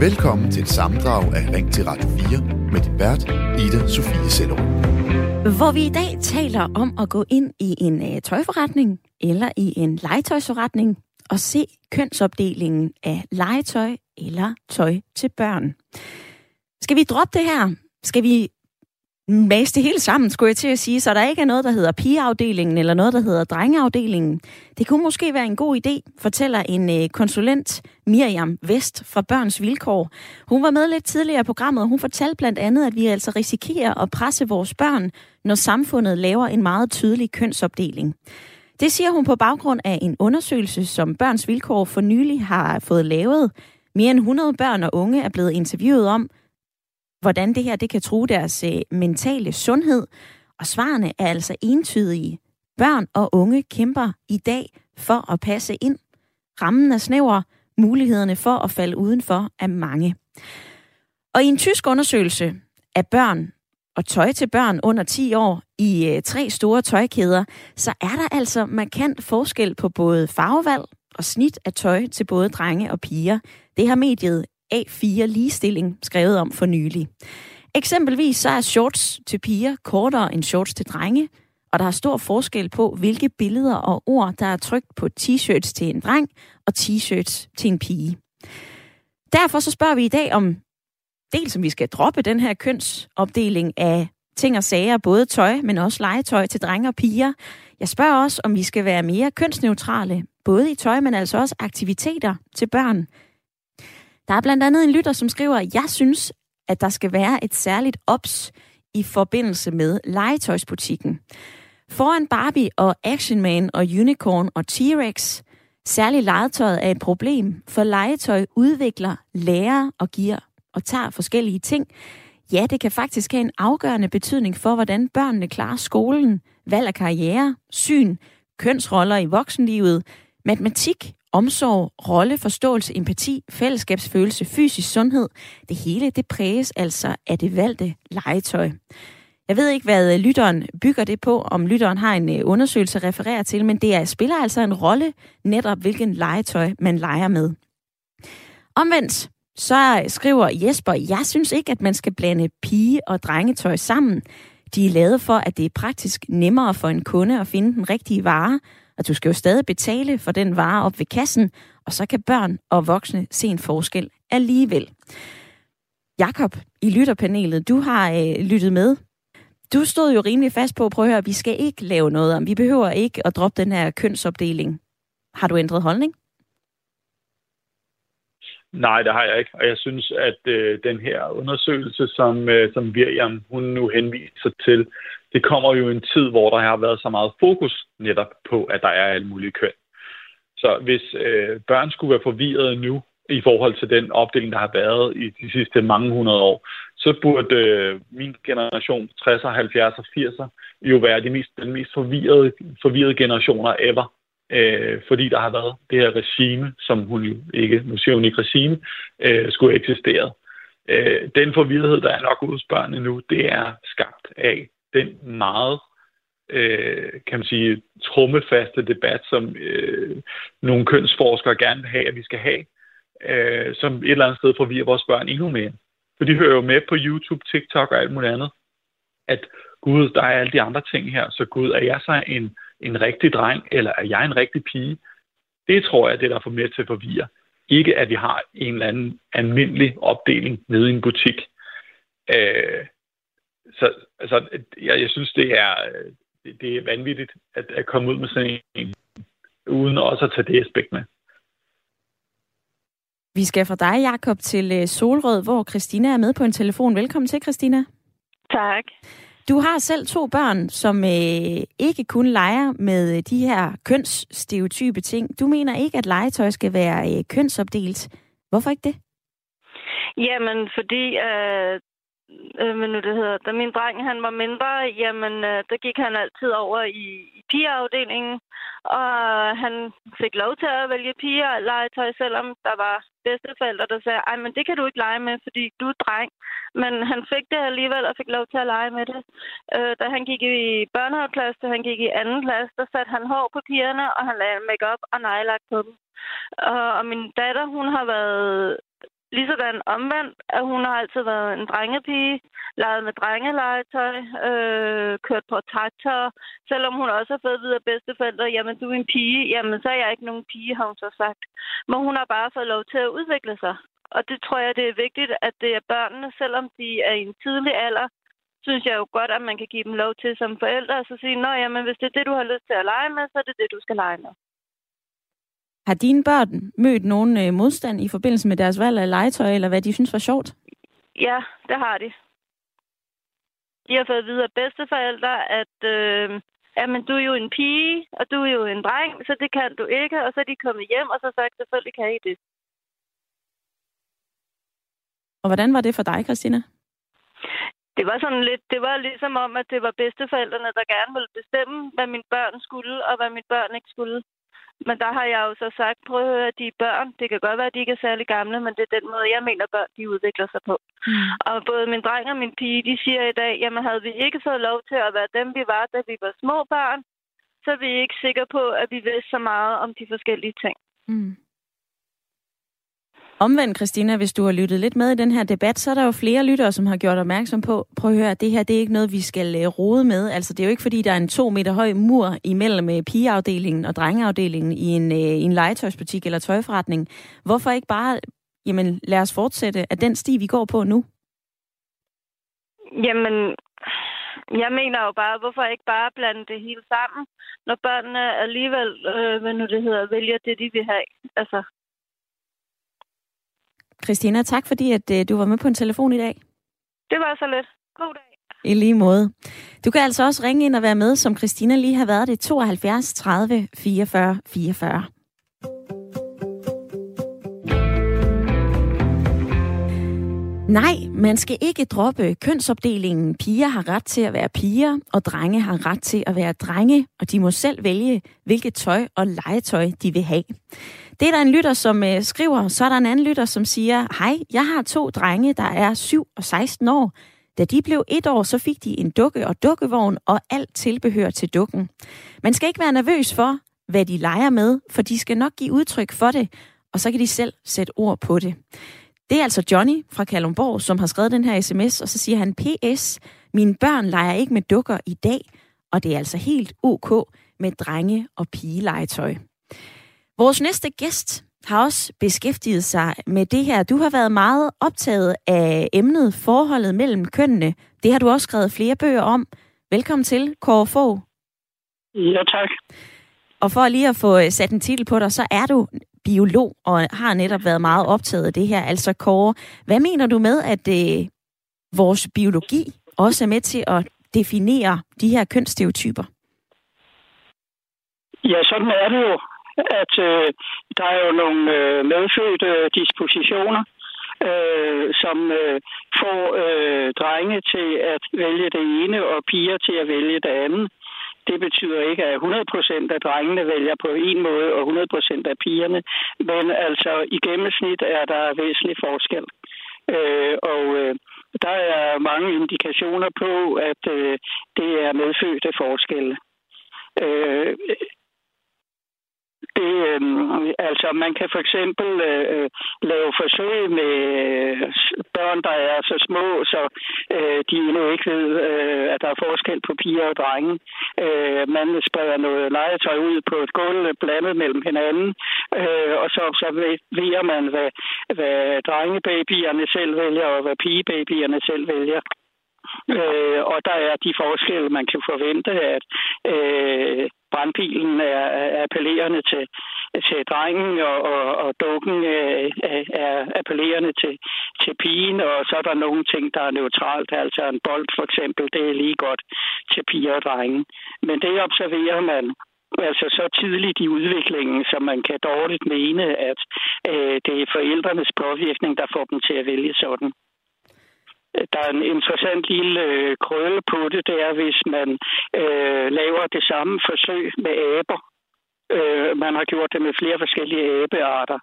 [0.00, 2.40] Velkommen til et samdrag af Ring til Radio 4
[2.72, 3.24] med din vært,
[3.60, 4.56] Ida Sofie Sello.
[5.56, 9.74] Hvor vi i dag taler om at gå ind i en øh, tøjforretning eller i
[9.76, 10.96] en legetøjsforretning
[11.30, 15.74] og se kønsopdelingen af legetøj eller tøj til børn.
[16.82, 17.74] Skal vi droppe det her?
[18.04, 18.48] Skal vi
[19.28, 21.70] mase det hele sammen, skulle jeg til at sige, så der ikke er noget, der
[21.70, 24.40] hedder pigeafdelingen eller noget, der hedder drengeafdelingen.
[24.78, 29.60] Det kunne måske være en god idé, fortæller en øh, konsulent, Miriam Vest fra Børns
[29.60, 30.10] Vilkår.
[30.48, 33.32] Hun var med lidt tidligere i programmet, og hun fortalte blandt andet, at vi altså
[33.36, 35.10] risikerer at presse vores børn,
[35.44, 38.14] når samfundet laver en meget tydelig kønsopdeling.
[38.80, 43.06] Det siger hun på baggrund af en undersøgelse, som Børns Vilkår for nylig har fået
[43.06, 43.50] lavet.
[43.94, 46.30] Mere end 100 børn og unge er blevet interviewet om,
[47.20, 50.06] hvordan det her det kan true deres øh, mentale sundhed.
[50.58, 52.38] Og svarene er altså entydige.
[52.76, 55.98] Børn og unge kæmper i dag for at passe ind.
[56.62, 57.42] Rammen er snæver,
[57.78, 60.14] mulighederne for at falde udenfor er mange.
[61.34, 62.54] Og i en tysk undersøgelse
[62.94, 63.52] af børn
[63.96, 67.44] og tøj til børn under 10 år i øh, tre store tøjkæder,
[67.76, 72.48] så er der altså markant forskel på både farvevalg og snit af tøj til både
[72.48, 73.38] drenge og piger.
[73.76, 77.08] Det har mediet A4 Ligestilling skrevet om for nylig.
[77.74, 81.28] Eksempelvis så er shorts til piger kortere end shorts til drenge,
[81.72, 85.72] og der er stor forskel på, hvilke billeder og ord, der er trykt på t-shirts
[85.72, 86.28] til en dreng
[86.66, 88.18] og t-shirts til en pige.
[89.32, 90.56] Derfor så spørger vi i dag om,
[91.32, 95.78] dels om vi skal droppe den her kønsopdeling af ting og sager, både tøj, men
[95.78, 97.32] også legetøj til drenge og piger.
[97.80, 101.54] Jeg spørger også, om vi skal være mere kønsneutrale, både i tøj, men altså også
[101.58, 103.06] aktiviteter til børn.
[104.28, 106.32] Der er blandt andet en lytter, som skriver, jeg synes,
[106.68, 108.52] at der skal være et særligt ops
[108.94, 111.20] i forbindelse med legetøjsbutikken.
[111.90, 115.42] Foran Barbie og Action Man og Unicorn og T-Rex,
[115.86, 120.38] særligt legetøjet er et problem, for legetøj udvikler, lærer og giver
[120.74, 121.86] og tager forskellige ting.
[122.52, 126.94] Ja, det kan faktisk have en afgørende betydning for, hvordan børnene klarer skolen, valg af
[126.94, 128.16] karriere, syn,
[128.58, 130.06] kønsroller i voksenlivet,
[130.44, 135.28] matematik, omsorg, rolle, forståelse, empati, fællesskabsfølelse, fysisk sundhed.
[135.68, 138.70] Det hele det præges altså af det valgte legetøj.
[139.48, 142.98] Jeg ved ikke, hvad øh, lytteren bygger det på, om lytteren har en øh, undersøgelse
[142.98, 145.12] at referere til, men det er, spiller altså en rolle
[145.44, 147.50] netop, hvilken legetøj man leger med.
[148.76, 154.22] Omvendt, så skriver Jesper, jeg synes ikke, at man skal blande pige- og drengetøj sammen.
[154.74, 157.90] De er lavet for, at det er praktisk nemmere for en kunde at finde den
[157.90, 158.60] rigtige vare,
[158.98, 161.50] og du skal jo stadig betale for den vare op ved kassen,
[161.86, 164.90] og så kan børn og voksne se en forskel alligevel.
[166.18, 168.96] Jakob i lytterpanelet, du har øh, lyttet med.
[169.74, 172.10] Du stod jo rimelig fast på at prøve at høre, at vi skal ikke lave
[172.10, 172.46] noget om.
[172.46, 174.80] Vi behøver ikke at droppe den her kønsopdeling.
[175.34, 176.14] Har du ændret holdning?
[178.72, 179.50] Nej, det har jeg ikke.
[179.54, 184.50] Og jeg synes, at øh, den her undersøgelse, som, øh, som Virjam hun nu henviser
[184.64, 184.86] til,
[185.32, 188.82] det kommer jo en tid, hvor der har været så meget fokus netop på, at
[188.82, 189.76] der er alle mulige køn.
[190.56, 194.70] Så hvis øh, børn skulle være forvirrede nu i forhold til den opdeling, der har
[194.74, 200.46] været i de sidste mange hundrede år, så burde øh, min generation, 60'er, 70'er, 80'er,
[200.82, 202.52] jo være de mest, den mest forvirrede,
[202.82, 204.12] forvirrede generationer ever.
[204.52, 208.24] Øh, fordi der har været det her regime, som hun jo ikke, nu siger hun
[208.24, 208.78] ikke regime,
[209.22, 210.32] øh, skulle eksistere.
[210.88, 215.78] Øh, den forvirrethed, der er nok hos børnene nu, det er skabt af den meget
[216.50, 220.22] øh, kan man sige, trummefaste debat, som øh,
[220.62, 222.64] nogle kønsforskere gerne vil have, at vi skal have,
[223.22, 225.72] øh, som et eller andet sted forvirrer vores børn endnu mere.
[226.18, 228.50] For de hører jo med på YouTube, TikTok og alt muligt andet,
[229.28, 229.46] at
[229.80, 233.00] Gud, der er alle de andre ting her, så Gud, er jeg så en, en
[233.00, 234.98] rigtig dreng, eller er jeg en rigtig pige?
[235.68, 237.26] Det tror jeg, det der får med til at forvirre.
[237.68, 241.40] Ikke at vi har en eller anden almindelig opdeling nede i en butik.
[242.34, 242.86] Øh,
[243.72, 244.48] så altså,
[244.82, 245.74] jeg, jeg synes, det er,
[246.44, 248.94] det, det er vanvittigt at, at komme ud med sådan en,
[249.66, 251.02] uden også at tage det aspekt med.
[253.34, 256.96] Vi skal fra dig, Jakob, til øh, Solrød, hvor Christina er med på en telefon.
[256.96, 257.84] Velkommen til, Christina.
[258.50, 258.84] Tak.
[259.48, 265.40] Du har selv to børn, som øh, ikke kun leger med de her kønsstereotype ting.
[265.40, 268.08] Du mener ikke, at legetøj skal være øh, kønsopdelt.
[268.50, 268.96] Hvorfor ikke det?
[270.16, 271.80] Jamen, fordi øh,
[272.60, 274.68] øh, men nu det hedder, da min dreng han var mindre,
[275.02, 277.06] jamen, øh, der gik han altid over i,
[277.38, 278.40] i pigeafdelingen,
[278.84, 279.06] og
[279.64, 279.74] han
[280.20, 284.36] fik lov til at vælge piger og legetøj, selvom der var bedsteforældre, der sagde, ej,
[284.36, 286.30] men det kan du ikke lege med, fordi du er dreng.
[286.82, 289.20] Men han fik det alligevel og fik lov til at lege med det.
[289.76, 293.26] Øh, da han gik i børnehaveklasse, da han gik i anden klasse, der satte han
[293.32, 295.94] hår på pigerne, og han lagde make-up og nejlagt på dem.
[296.72, 298.78] Og, og min datter, hun har været
[299.36, 302.40] Ligesådan omvendt, at hun har altid været en drengepige,
[302.82, 304.14] leget med drengelegetøj,
[304.48, 306.20] øh, kørt på traktor.
[306.70, 309.98] Selvom hun også har fået videre bedsteforældre, jamen du er en pige, jamen så er
[310.02, 311.42] jeg ikke nogen pige, har hun så sagt.
[311.88, 313.76] Men hun har bare fået lov til at udvikle sig.
[314.16, 317.22] Og det tror jeg, det er vigtigt, at det er børnene, selvom de er i
[317.28, 318.08] en tidlig alder,
[318.66, 321.14] synes jeg jo godt, at man kan give dem lov til som forældre, og så
[321.20, 323.36] sige, nå jamen, hvis det er det, du har lyst til at lege med, så
[323.38, 324.32] er det det, du skal lege med.
[325.88, 326.50] Har dine børn
[326.84, 330.12] mødt nogen øh, modstand i forbindelse med deres valg af legetøj, eller hvad de synes
[330.12, 330.48] var sjovt?
[331.26, 331.38] Ja,
[331.68, 332.08] det har de.
[333.86, 336.40] De har fået videre bedsteforældre, at øh,
[336.78, 339.70] jamen, du er jo en pige, og du er jo en dreng, så det kan
[339.78, 340.16] du ikke.
[340.24, 342.36] Og så er de kommet hjem, og så sagt, selvfølgelig kan I det.
[345.42, 346.58] Og hvordan var det for dig, Christina?
[347.96, 351.32] Det var sådan lidt, det var ligesom om, at det var bedsteforældrene, der gerne ville
[351.38, 354.22] bestemme, hvad mine børn skulle, og hvad mine børn ikke skulle.
[354.86, 357.08] Men der har jeg jo så sagt, prøv at høre, de er børn.
[357.18, 359.34] Det kan godt være, at de ikke er særlig gamle, men det er den måde,
[359.34, 360.76] jeg mener, børn de udvikler sig på.
[361.06, 361.30] Mm.
[361.48, 364.40] Og både min dreng og min pige, de siger i dag, jamen havde vi ikke
[364.46, 367.00] fået lov til at være dem, vi var, da vi var små børn,
[367.64, 370.76] så er vi ikke sikre på, at vi vidste så meget om de forskellige ting.
[371.08, 371.32] Mm.
[373.40, 376.04] Omvendt, Christina, hvis du har lyttet lidt med i den her debat, så er der
[376.04, 378.80] jo flere lyttere, som har gjort opmærksom på, prøv at høre, det her det er
[378.80, 380.30] ikke noget, vi skal øh, rode med.
[380.30, 383.02] Altså, det er jo ikke, fordi der er en to meter høj mur imellem øh,
[383.10, 387.08] pigeafdelingen og drengeafdelingen i en, øh, i en legetøjsbutik eller tøjforretning.
[387.44, 388.20] Hvorfor ikke bare,
[388.66, 391.04] jamen, lad os fortsætte af den sti, vi går på nu?
[393.06, 393.34] Jamen,
[394.62, 397.26] jeg mener jo bare, hvorfor ikke bare blande det hele sammen,
[397.66, 401.04] når børnene alligevel, øh, hvad nu det hedder, vælger det, de vil have.
[401.36, 401.62] Altså,
[404.04, 406.34] Christina, tak fordi at, øh, du var med på en telefon i dag.
[407.10, 407.66] Det var så lidt.
[407.94, 408.22] God dag.
[408.64, 409.32] I lige måde.
[409.84, 412.40] Du kan altså også ringe ind og være med, som Christina lige har været det,
[412.40, 415.04] 72 30 44 44.
[420.68, 423.34] Nej, man skal ikke droppe kønsopdelingen.
[423.34, 427.06] Piger har ret til at være piger, og drenge har ret til at være drenge,
[427.20, 430.42] og de må selv vælge, hvilket tøj og legetøj de vil have.
[431.20, 433.64] Det er der en lytter, som øh, skriver, så er der en anden lytter, som
[433.64, 437.12] siger, hej, jeg har to drenge, der er 7 og 16 år.
[437.58, 441.30] Da de blev et år, så fik de en dukke og dukkevogn og alt tilbehør
[441.30, 441.88] til dukken.
[442.42, 445.72] Man skal ikke være nervøs for, hvad de leger med, for de skal nok give
[445.72, 446.48] udtryk for det,
[446.92, 448.54] og så kan de selv sætte ord på det.
[449.30, 452.38] Det er altså Johnny fra Kalumborg, som har skrevet den her sms, og så siger
[452.38, 453.18] han, PS,
[453.54, 455.40] mine børn leger ikke med dukker i dag,
[455.92, 457.10] og det er altså helt ok
[457.60, 459.34] med drenge- og pigelegetøj.
[460.38, 463.82] Vores næste gæst har også beskæftiget sig med det her.
[463.82, 467.74] Du har været meget optaget af emnet forholdet mellem kønnene.
[468.02, 469.46] Det har du også skrevet flere bøger om.
[469.90, 471.20] Velkommen til, Kåre Fogh.
[472.14, 472.68] Ja, tak.
[473.60, 475.86] Og for lige at få øh, sat en titel på dig, så er du
[476.28, 478.82] biolog og har netop været meget optaget af det her.
[478.92, 479.54] Altså Kåre,
[479.86, 481.18] hvad mener du med, at øh,
[482.00, 482.82] vores biologi
[483.18, 484.00] også er med til at
[484.34, 486.24] definere de her kønsstereotyper?
[488.44, 489.38] Ja, sådan er det jo
[490.02, 490.52] at øh,
[490.96, 493.82] der er jo nogle øh, medfødte dispositioner,
[494.48, 495.80] øh, som øh,
[496.20, 500.92] får øh, drenge til at vælge det ene og piger til at vælge det andet.
[501.48, 506.02] Det betyder ikke, at 100% af drengene vælger på en måde, og 100% af pigerne.
[506.50, 509.44] Men altså, i gennemsnit er der væsentlig forskel.
[510.14, 511.14] Øh, og øh,
[511.62, 514.38] der er mange indikationer på, at øh,
[514.78, 516.36] det er medfødte forskelle.
[517.22, 517.76] Øh,
[519.80, 520.20] det, øh,
[520.88, 522.68] altså, man kan for eksempel øh,
[523.10, 524.76] lave forsøg med øh,
[525.36, 526.80] børn, der er så små, så
[527.36, 530.74] øh, de endnu ikke ved, øh, at der er forskel på piger og drenge.
[531.24, 535.28] Øh, man spreder noget legetøj ud på et gulv blandet mellem hinanden,
[535.80, 537.90] øh, og så observerer man, hvad,
[538.36, 542.20] hvad drengebabyerne selv vælger, og hvad pigebabyerne selv vælger.
[543.16, 546.04] Øh, og der er de forskelle, man kan forvente, at
[546.52, 549.64] øh, brandbilen er, er appellerende til,
[550.28, 554.34] til drengen, og, og, og dukken øh, øh, er appellerende til,
[554.82, 557.32] til pigen, og så er der nogle ting, der er neutralt.
[557.32, 559.42] Altså en bold for eksempel, det er lige godt
[559.92, 560.84] til piger og drenge.
[561.22, 562.44] Men det observerer man
[563.08, 566.60] altså så tidligt i udviklingen, så man kan dårligt mene, at
[567.10, 570.32] øh, det er forældrenes påvirkning, der får dem til at vælge sådan
[571.72, 575.08] der er en interessant lille øh, krølle på det, det er, hvis man
[575.60, 578.20] øh, laver det samme forsøg med aber.
[578.96, 581.58] Øh, man har gjort det med flere forskellige abearter.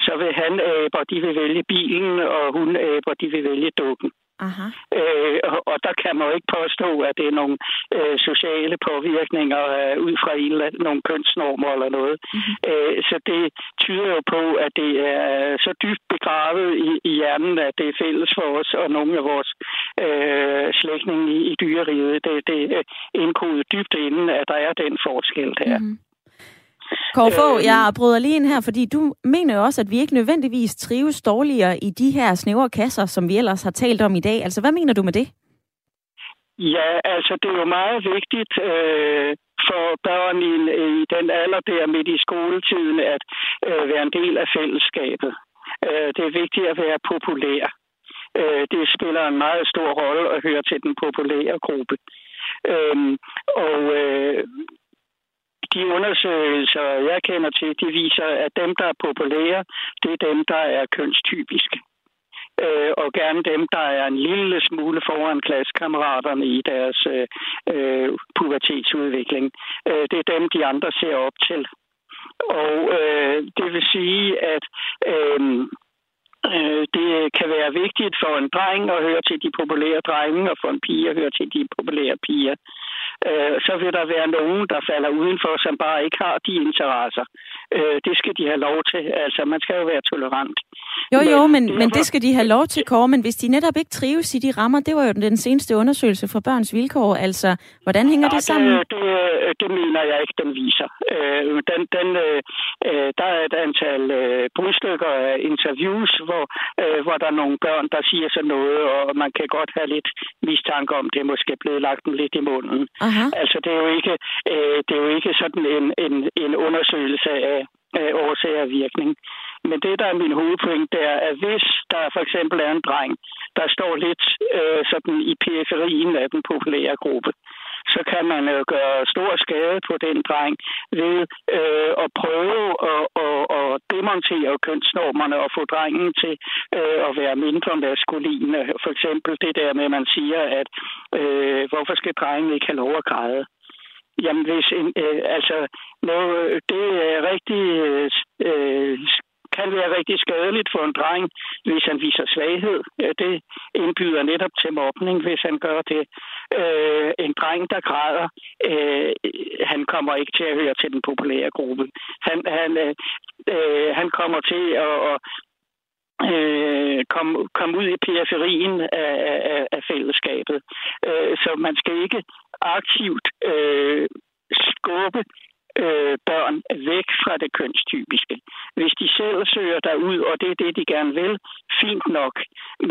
[0.00, 4.10] Så vil han aber, de vil vælge bilen, og hun aber, de vil vælge dukken.
[4.38, 4.66] Aha.
[4.98, 7.56] Øh, og, og der kan man jo ikke påstå, at det er nogle
[7.96, 10.54] øh, sociale påvirkninger øh, ud fra en,
[10.86, 12.16] nogle kønsnormer eller noget.
[12.34, 12.54] Mm-hmm.
[12.70, 13.42] Øh, så det
[13.82, 17.98] tyder jo på, at det er så dybt begravet i, i hjernen, at det er
[18.02, 19.50] fælles for os og nogle af vores
[20.04, 22.24] øh, slægtninge i, i dyreriget.
[22.24, 22.82] Det, det er
[23.14, 25.78] indkodet dybt inden, at der er den forskel der.
[25.78, 25.98] Mm-hmm.
[27.14, 30.14] Kåre øh, jeg bryder lige ind her, fordi du mener jo også, at vi ikke
[30.14, 34.20] nødvendigvis trives dårligere i de her snævre kasser, som vi ellers har talt om i
[34.20, 34.38] dag.
[34.46, 35.26] Altså, hvad mener du med det?
[36.58, 39.30] Ja, altså det er jo meget vigtigt øh,
[39.68, 40.54] for børn i,
[41.00, 43.22] i den alder der midt i skoletiden at
[43.68, 45.32] øh, være en del af fællesskabet.
[45.86, 47.64] Øh, det er vigtigt at være populær.
[48.40, 51.96] Øh, det spiller en meget stor rolle at høre til den populære gruppe.
[52.72, 52.96] Øh,
[53.66, 54.44] og øh,
[55.74, 59.64] de undersøgelser, jeg kender til, de viser, at dem, der er populære,
[60.02, 61.78] det er dem, der er kønstypiske.
[62.62, 67.06] Øh, og gerne dem, der er en lille smule foran klassekammeraterne i deres
[67.74, 69.46] øh, pubertetsudvikling.
[69.88, 71.66] Øh, det er dem, de andre ser op til.
[72.50, 74.64] Og øh, det vil sige, at
[75.12, 75.40] øh,
[76.54, 80.56] øh, det kan være vigtigt for en dreng at høre til de populære drenge, og
[80.60, 82.54] for en pige at høre til de populære piger
[83.28, 87.24] øh, så vil der være nogen, der falder udenfor, som bare ikke har de interesser.
[87.78, 89.02] Øh, det skal de have lov til.
[89.24, 90.58] Altså, man skal jo være tolerant.
[91.14, 93.08] Jo, jo, men, men, men det skal de have lov til, Kåre.
[93.08, 96.26] Men hvis de netop ikke trives i de rammer, det var jo den seneste undersøgelse
[96.32, 97.14] for børns vilkår.
[97.26, 97.50] Altså,
[97.84, 98.70] hvordan hænger ja, det sammen?
[98.78, 99.04] Det, det,
[99.60, 100.88] det mener jeg ikke, den viser.
[101.12, 102.40] Øh, den, den, øh,
[102.88, 106.44] øh, der er et antal øh, brudstykker af interviews, hvor,
[106.82, 109.88] øh, hvor der er nogle børn, der siger sådan noget, og man kan godt have
[109.94, 110.08] lidt
[110.42, 112.88] mistanke om, det er måske blevet lagt dem lidt i munden.
[113.00, 113.24] Aha.
[113.42, 114.14] Altså, det er jo ikke,
[114.52, 116.14] øh, det er jo ikke sådan en, en,
[116.44, 117.63] en undersøgelse af,
[117.98, 119.10] øh, årsager og virkning.
[119.68, 122.86] Men det, der er min hovedpoint, det er, at hvis der for eksempel er en
[122.88, 123.12] dreng,
[123.56, 124.24] der står lidt
[124.58, 127.32] øh, sådan i periferien af den populære gruppe,
[127.94, 130.56] så kan man øh, gøre stor skade på den dreng
[131.00, 131.16] ved
[131.58, 136.34] øh, at prøve at, at, at demontere kønsnormerne og få drengen til
[136.78, 138.58] øh, at være mindre maskuline.
[138.82, 140.68] For eksempel det der med, at man siger, at
[141.20, 143.44] øh, hvorfor skal drengen ikke have lov at græde?
[144.22, 145.66] Jamen, hvis en, øh, altså,
[146.02, 148.10] når øh, det er rigtig øh,
[148.48, 148.98] øh,
[149.56, 151.24] kan være rigtig skadeligt for en dreng,
[151.68, 152.80] hvis han viser svaghed.
[153.22, 153.34] Det
[153.82, 156.02] indbyder netop til mobning, hvis han gør det.
[156.60, 158.26] Øh, en dreng, der græder,
[158.70, 159.12] øh,
[159.72, 161.84] han kommer ikke til at høre til den populære gruppe.
[162.28, 162.94] Han, han, øh,
[163.52, 165.16] øh han kommer til at, at
[166.30, 169.12] øh, komme kom ud i periferien af,
[169.54, 170.58] af, af fællesskabet.
[171.08, 172.22] Øh, så man skal ikke
[172.76, 174.06] aktivt øh,
[174.68, 175.22] skubbe
[175.82, 176.56] øh, børn
[176.90, 178.36] væk fra det kønstypiske.
[178.76, 181.38] Hvis de selv søger derud, og det er det, de gerne vil,
[181.80, 182.34] fint nok.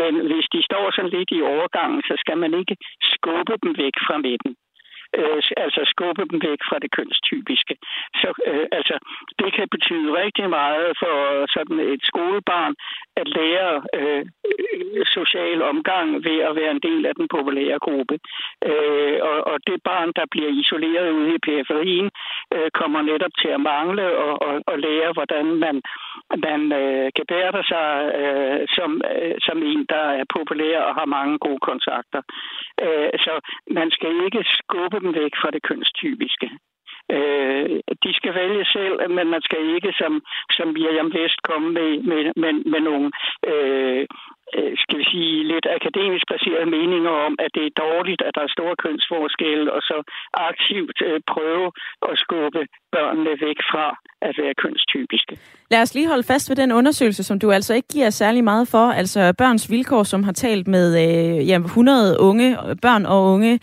[0.00, 2.76] Men hvis de står sådan lidt i overgangen, så skal man ikke
[3.12, 4.56] skubbe dem væk fra midten
[5.18, 7.74] øh, altså skubbe dem væk fra det kønstypiske.
[8.20, 8.96] Så øh, altså,
[9.38, 11.16] det kan betyde rigtig meget for
[11.54, 12.74] sådan et skolebarn
[13.16, 14.24] at lære øh,
[15.16, 18.18] social omgang ved at være en del af den populære gruppe.
[18.70, 22.10] Øh, og, og det barn, der bliver isoleret ude i periferien,
[22.54, 25.82] øh, kommer netop til at mangle og, og, og lære, hvordan man,
[26.46, 27.88] man øh, gebærder sig
[28.20, 32.22] øh, som, øh, som en, der er populær og har mange gode kontakter.
[32.84, 33.32] Øh, så
[33.70, 36.48] man skal ikke skubbe dem væk fra det kønstypiske.
[37.16, 37.64] Øh,
[38.04, 40.12] de skal vælge selv, men man skal ikke som,
[40.56, 43.10] som Miriam Vest komme med, med, med, med nogle
[43.50, 44.06] øh,
[44.56, 48.42] øh, skal vi sige, lidt akademisk baserede meninger om, at det er dårligt, at der
[48.48, 49.96] er store kønsforskelle, og så
[50.50, 51.66] aktivt øh, prøve
[52.10, 52.60] at skubbe
[52.96, 53.86] børnene væk fra
[54.28, 55.34] at være kønstypiske.
[55.70, 58.68] Lad os lige holde fast ved den undersøgelse, som du altså ikke giver særlig meget
[58.74, 62.48] for, altså Børns Vilkår, som har talt med øh, ja, 100 unge,
[62.82, 63.60] børn og unge,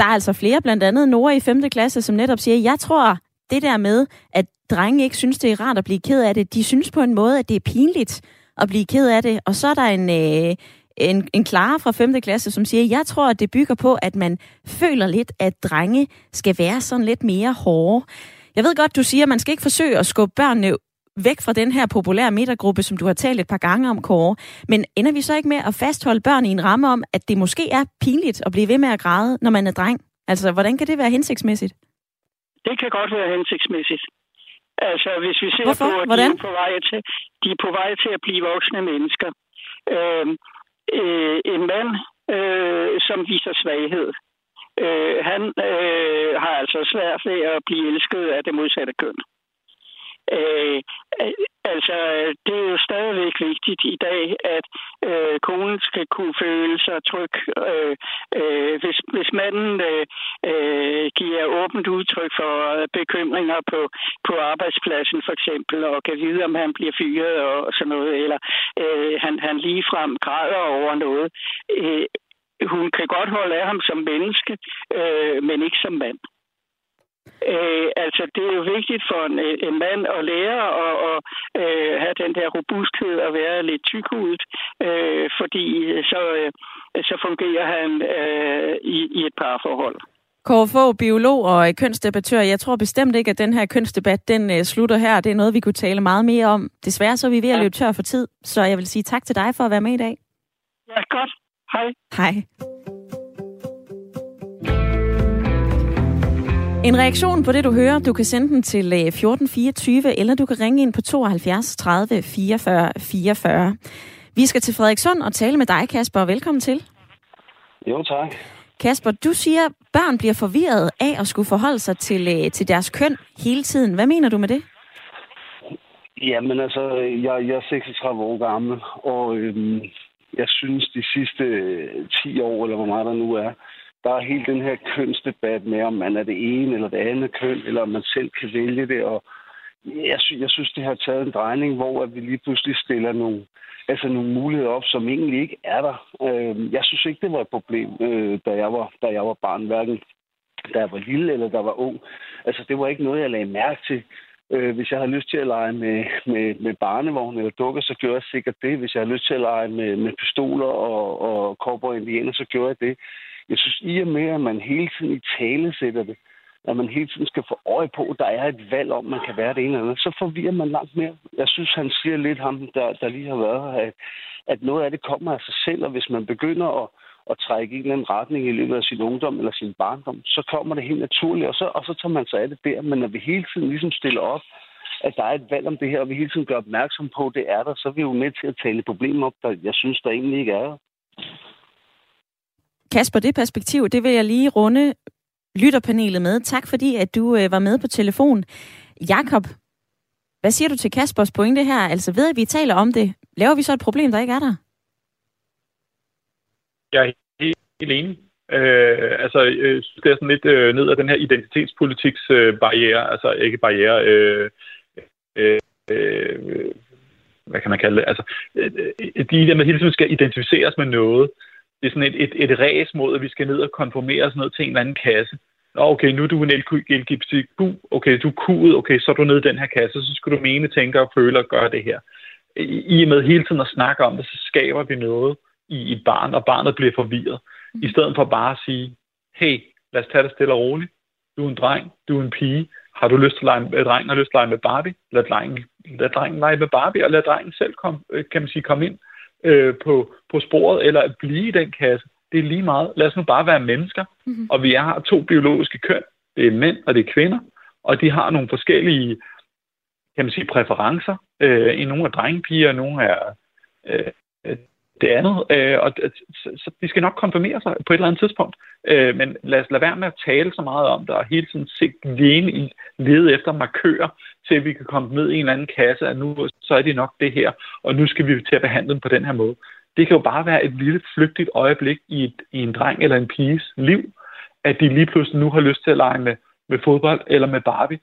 [0.00, 1.70] der er altså flere, blandt andet Nora i 5.
[1.70, 3.18] klasse, som netop siger, jeg tror,
[3.50, 6.54] det der med, at drenge ikke synes, det er rart at blive ked af det,
[6.54, 8.20] de synes på en måde, at det er pinligt
[8.56, 9.40] at blive ked af det.
[9.46, 10.54] Og så er der en, øh,
[10.96, 12.20] en, en Clara fra 5.
[12.20, 16.08] klasse, som siger, jeg tror, at det bygger på, at man føler lidt, at drenge
[16.32, 18.06] skal være sådan lidt mere hårde.
[18.56, 20.76] Jeg ved godt, du siger, at man skal ikke forsøge at skubbe børnene
[21.16, 24.36] væk fra den her populære midtergruppe, som du har talt et par gange om, Kåre.
[24.68, 27.38] Men ender vi så ikke med at fastholde børn i en ramme om, at det
[27.38, 30.00] måske er pinligt at blive ved med at græde, når man er dreng?
[30.28, 31.74] Altså, hvordan kan det være hensigtsmæssigt?
[32.64, 34.04] Det kan godt være hensigtsmæssigt.
[34.78, 35.90] Altså, hvis vi ser Hvorfor?
[35.90, 36.30] på, at Hvordan?
[36.30, 37.00] de er, på vej til,
[37.42, 39.30] de er på vej til at blive voksne mennesker.
[39.94, 40.26] Øh,
[41.00, 41.90] øh, en mand
[42.34, 44.10] øh, som viser svaghed.
[44.84, 49.18] Øh, han øh, har altså svært ved at blive elsket af det modsatte køn.
[49.18, 49.39] Øh,
[50.38, 50.80] Øh,
[51.64, 51.96] altså,
[52.46, 54.66] det er jo stadigvæk vigtigt i dag, at
[55.08, 57.34] øh, konen skal kunne føle sig tryg.
[57.70, 57.96] Øh,
[58.40, 60.06] øh, hvis, hvis manden øh,
[60.50, 62.52] øh, giver åbent udtryk for
[62.92, 63.80] bekymringer på,
[64.28, 68.38] på arbejdspladsen for eksempel, og kan vide, om han bliver fyret og sådan noget, eller
[68.82, 71.28] øh, han, han ligefrem græder over noget,
[71.78, 72.06] øh,
[72.74, 74.58] hun kan godt holde af ham som menneske,
[74.98, 76.18] øh, men ikke som mand.
[77.52, 79.36] Øh, altså, det er jo vigtigt for en,
[79.68, 81.16] en mand at lære og, og
[81.60, 84.42] øh, have den der robusthed og være lidt tykhudet,
[84.86, 85.64] øh, fordi
[86.10, 86.50] så, øh,
[87.08, 89.98] så fungerer han øh, i, i et parforhold.
[90.44, 92.40] Kåre Fogh, biolog og kønsdebattør.
[92.40, 95.20] Jeg tror bestemt ikke, at den her kønsdebat den slutter her.
[95.20, 96.70] Det er noget, vi kunne tale meget mere om.
[96.84, 99.24] Desværre så er vi ved at løbe tør for tid, så jeg vil sige tak
[99.24, 100.16] til dig for at være med i dag.
[100.88, 101.30] Ja, godt.
[101.72, 101.92] Hej.
[102.16, 102.34] Hej.
[106.84, 110.46] En reaktion på det, du hører, du kan sende den til 1424, øh, eller du
[110.46, 113.76] kan ringe ind på 72 30 44 44.
[114.36, 116.24] Vi skal til Frederikssund og tale med dig, Kasper.
[116.24, 116.82] Velkommen til.
[117.86, 118.34] Jo, tak.
[118.80, 122.68] Kasper, du siger, at børn bliver forvirret af at skulle forholde sig til, øh, til
[122.68, 123.94] deres køn hele tiden.
[123.94, 124.62] Hvad mener du med det?
[126.22, 126.82] Jamen altså,
[127.26, 129.80] jeg, jeg er 36 år gammel, og øhm,
[130.38, 131.44] jeg synes, de sidste
[132.22, 133.52] 10 øh, år, eller hvor meget der nu er,
[134.04, 137.32] der er hele den her kønsdebat med, om man er det ene eller det andet
[137.40, 139.04] køn, eller om man selv kan vælge det.
[139.04, 139.24] Og
[139.84, 143.12] jeg, sy- jeg synes, det har taget en drejning, hvor at vi lige pludselig stiller
[143.12, 143.46] nogle,
[143.88, 145.96] altså nogle muligheder op, som egentlig ikke er der.
[146.22, 149.36] Øh, jeg synes ikke, det var et problem, øh, da, jeg var, da jeg var
[149.42, 150.00] barn, hverken
[150.74, 152.00] da jeg var lille eller da jeg var ung.
[152.44, 154.02] Altså, det var ikke noget, jeg lagde mærke til.
[154.52, 157.94] Øh, hvis jeg har lyst til at lege med, med, med barnevogn eller dukker, så
[157.98, 158.78] gjorde jeg sikkert det.
[158.78, 162.44] Hvis jeg har lyst til at lege med, med pistoler og, og og indianer, så
[162.44, 162.98] gjorde jeg det.
[163.50, 166.16] Jeg synes i og med, at man hele tiden i tale sætter det,
[166.64, 169.20] at man hele tiden skal få øje på, at der er et valg om, man
[169.26, 171.16] kan være det ene eller andet, så forvirrer man langt mere.
[171.38, 173.94] Jeg synes, han siger lidt ham, der, der lige har været her, at,
[174.46, 176.88] at noget af det kommer af sig selv, og hvis man begynder at,
[177.30, 180.20] at trække i en eller anden retning i løbet af sin ungdom eller sin barndom,
[180.24, 182.82] så kommer det helt naturligt, og så, og så tager man sig af det der.
[182.82, 184.42] Men når vi hele tiden ligesom stiller op,
[185.00, 187.26] at der er et valg om det her, og vi hele tiden gør opmærksom på,
[187.26, 189.56] at det er der, så er vi jo med til at tale problemer op, der
[189.62, 190.76] jeg synes, der egentlig ikke er.
[192.92, 194.94] Kasper, det perspektiv, det vil jeg lige runde
[195.56, 196.40] lytterpanelet med.
[196.40, 198.44] Tak fordi, at du øh, var med på telefon.
[199.08, 199.44] Jakob,
[200.40, 201.80] hvad siger du til Kaspers pointe her?
[201.80, 204.38] Altså ved at vi taler om det, laver vi så et problem, der ikke er
[204.38, 204.54] der?
[206.92, 208.18] Jeg er helt, helt enig.
[208.52, 213.10] Øh, altså, øh, det er sådan lidt øh, ned af den her identitetspolitiks øh, barriere,
[213.12, 214.50] altså ikke barriere, øh,
[215.36, 215.58] øh,
[215.90, 216.70] øh,
[217.46, 218.04] hvad kan man kalde det?
[218.06, 218.22] Altså,
[218.54, 221.30] øh, øh de der med hele tiden skal identificeres med noget.
[221.80, 224.38] Det er sådan et, et, et ræs mod, at vi skal ned og konformere sådan
[224.38, 225.38] noget til en eller anden kasse.
[225.74, 229.24] Nå, okay, nu er du en LGBTQ, okay, du er kudet, okay, så er du
[229.24, 231.84] nede i den her kasse, så skal du mene, tænke og føle og gøre det
[231.84, 232.00] her.
[232.56, 235.36] I og med hele tiden at snakke om det, så skaber vi noget
[235.68, 237.40] i et barn, og barnet bliver forvirret.
[237.74, 237.82] Mm.
[237.82, 238.96] I stedet for bare at sige,
[239.34, 239.60] hey,
[239.92, 240.92] lad os tage det stille og roligt.
[241.36, 242.68] Du er en dreng, du er en pige.
[242.96, 244.94] Har du lyst til at lege med, drengen har lyst til at lege med Barbie?
[245.12, 245.64] Lad drengen,
[246.00, 248.00] lad drengen lege med Barbie, og lad drengen selv komme,
[248.32, 248.98] kan man sige, komme ind
[249.44, 252.08] øh, på, på sporet, eller at blive i den kasse.
[252.32, 252.92] Det er lige meget.
[252.96, 254.04] Lad os nu bare være mennesker.
[254.26, 254.46] Mm-hmm.
[254.50, 256.02] Og vi har to biologiske køn.
[256.36, 257.38] Det er mænd, og det er kvinder.
[257.84, 259.16] Og de har nogle forskellige
[260.16, 261.16] kan man sige, præferencer.
[261.40, 263.34] Øh, I nogle er drengepiger, nogle er
[263.86, 264.56] øh,
[265.00, 265.44] det andet.
[265.50, 265.92] Øh, og
[266.42, 268.56] så, så de skal nok konfirmere sig på et eller andet tidspunkt.
[268.88, 271.46] Øh, men lad os lade være med at tale så meget om det, og hele
[271.46, 274.08] tiden se lene i lede efter markører,
[274.48, 276.82] til at vi kan komme ned i en eller anden kasse, at nu så er
[276.82, 279.32] det nok det her, og nu skal vi til at behandle dem på den her
[279.32, 279.56] måde.
[279.96, 283.16] Det kan jo bare være et lille flygtigt øjeblik i, et, i en dreng eller
[283.16, 284.12] en piges liv,
[284.64, 286.36] at de lige pludselig nu har lyst til at lege med,
[286.68, 287.98] med fodbold eller med Barbie.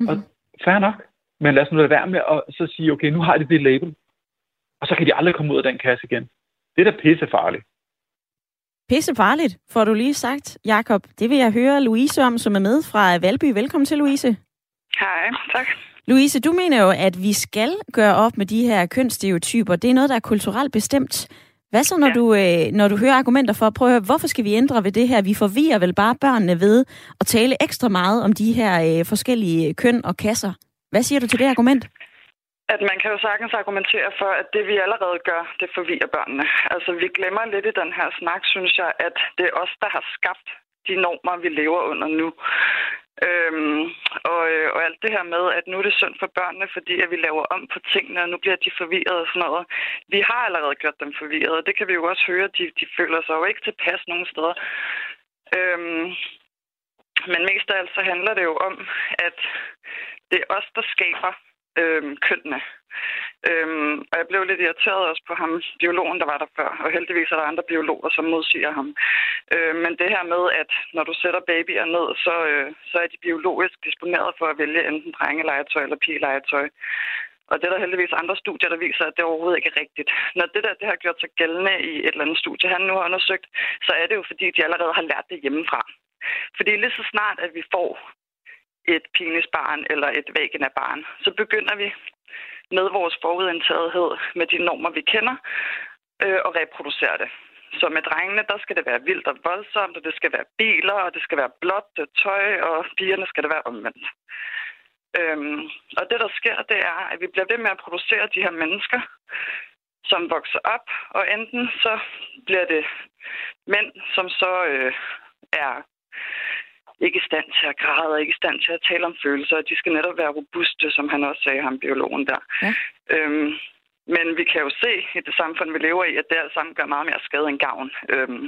[0.00, 0.08] Mm-hmm.
[0.08, 0.16] Og
[0.64, 0.94] fair nok.
[1.40, 3.62] Men lad os nu lade være med at så sige, okay, nu har de det
[3.62, 3.94] label
[4.84, 6.24] og så kan de aldrig komme ud af den kasse igen.
[6.74, 7.64] Det er da pissefarligt.
[8.88, 11.02] Pissefarligt, får du lige sagt, Jakob.
[11.18, 13.44] Det vil jeg høre Louise om, som er med fra Valby.
[13.44, 14.36] Velkommen til, Louise.
[14.98, 15.66] Hej, tak.
[16.06, 19.76] Louise, du mener jo, at vi skal gøre op med de her kønsstereotyper.
[19.76, 21.28] Det er noget, der er kulturelt bestemt.
[21.70, 22.12] Hvad så, når, ja.
[22.12, 24.84] du, øh, når du hører argumenter for at prøve at høre, hvorfor skal vi ændre
[24.84, 25.22] ved det her?
[25.22, 26.84] Vi forvirrer vel bare børnene ved
[27.20, 30.52] at tale ekstra meget om de her øh, forskellige køn og kasser.
[30.90, 31.88] Hvad siger du til det argument?
[32.68, 36.46] At man kan jo sagtens argumentere for, at det vi allerede gør, det forvirrer børnene.
[36.74, 39.88] Altså vi glemmer lidt i den her snak, synes jeg, at det er os, der
[39.88, 40.48] har skabt
[40.88, 42.28] de normer, vi lever under nu.
[43.28, 43.82] Øhm,
[44.32, 46.94] og, øh, og alt det her med, at nu er det synd for børnene, fordi
[47.02, 49.66] at vi laver om på tingene, og nu bliver de forvirret og sådan noget.
[50.08, 52.48] Vi har allerede gjort dem forvirret, og det kan vi jo også høre.
[52.58, 54.54] De, de føler sig jo ikke tilpas nogen steder.
[55.56, 56.04] Øhm,
[57.32, 58.74] men mest af alt så handler det jo om,
[59.26, 59.38] at
[60.30, 61.32] det er os, der skaber
[61.80, 62.60] øhm, kønnene.
[63.50, 66.70] Øhm, og jeg blev lidt irriteret også på ham, biologen, der var der før.
[66.84, 68.88] Og heldigvis er der andre biologer, som modsiger ham.
[69.54, 73.08] Øhm, men det her med, at når du sætter babyer ned, så, øh, så er
[73.12, 76.68] de biologisk disponeret for at vælge enten drengelegetøj eller pigelegetøj.
[77.50, 80.10] Og det er der heldigvis andre studier, der viser, at det overhovedet ikke er rigtigt.
[80.38, 82.92] Når det der det har gjort sig gældende i et eller andet studie, han nu
[82.94, 83.46] har undersøgt,
[83.86, 85.80] så er det jo fordi, de allerede har lært det hjemmefra.
[86.56, 87.90] Fordi lige så snart, at vi får
[88.88, 91.04] et penisbarn eller et vaginabarn.
[91.24, 91.94] så begynder vi
[92.70, 95.36] med vores forudindtagethed, med de normer, vi kender,
[96.24, 97.30] øh, og reproducere det.
[97.80, 100.98] Så med drengene, der skal det være vildt og voldsomt, og det skal være biler,
[101.04, 101.90] og det skal være blåt
[102.22, 104.06] tøj, og pigerne skal det være omvendt.
[105.18, 105.60] Øhm,
[105.98, 108.50] og det, der sker, det er, at vi bliver ved med at producere de her
[108.50, 109.00] mennesker,
[110.04, 111.98] som vokser op, og enten så
[112.46, 112.84] bliver det
[113.66, 114.92] mænd, som så øh,
[115.52, 115.82] er
[117.06, 119.68] ikke i stand til at græde og ikke i stand til at tale om følelser.
[119.70, 122.40] De skal netop være robuste, som han også sagde, ham biologen der.
[122.62, 122.72] Ja.
[123.14, 123.50] Øhm,
[124.14, 126.74] men vi kan jo se i det samfund, vi lever i, at det alt sammen
[126.74, 127.90] gør meget mere skade end gavn.
[128.14, 128.46] Øhm,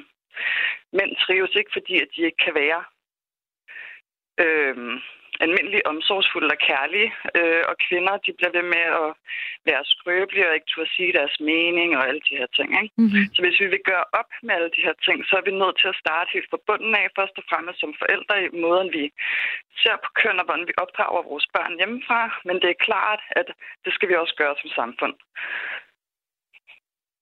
[0.92, 2.80] mænd trives ikke, fordi at de ikke kan være
[4.44, 5.00] øhm,
[5.44, 9.10] almindelig omsorgsfulde og kærlige, øh, og kvinder de bliver ved med at
[9.68, 12.68] være skrøbelige og ikke turde sige deres mening og alle de her ting.
[12.82, 12.94] Ikke?
[13.00, 13.24] Mm-hmm.
[13.34, 15.76] Så hvis vi vil gøre op med alle de her ting, så er vi nødt
[15.78, 19.04] til at starte helt fra bunden af, først og fremmest som forældre i måden, vi
[19.82, 23.48] ser på køn og hvordan vi opdrager vores børn hjemmefra, men det er klart, at
[23.84, 25.14] det skal vi også gøre som samfund.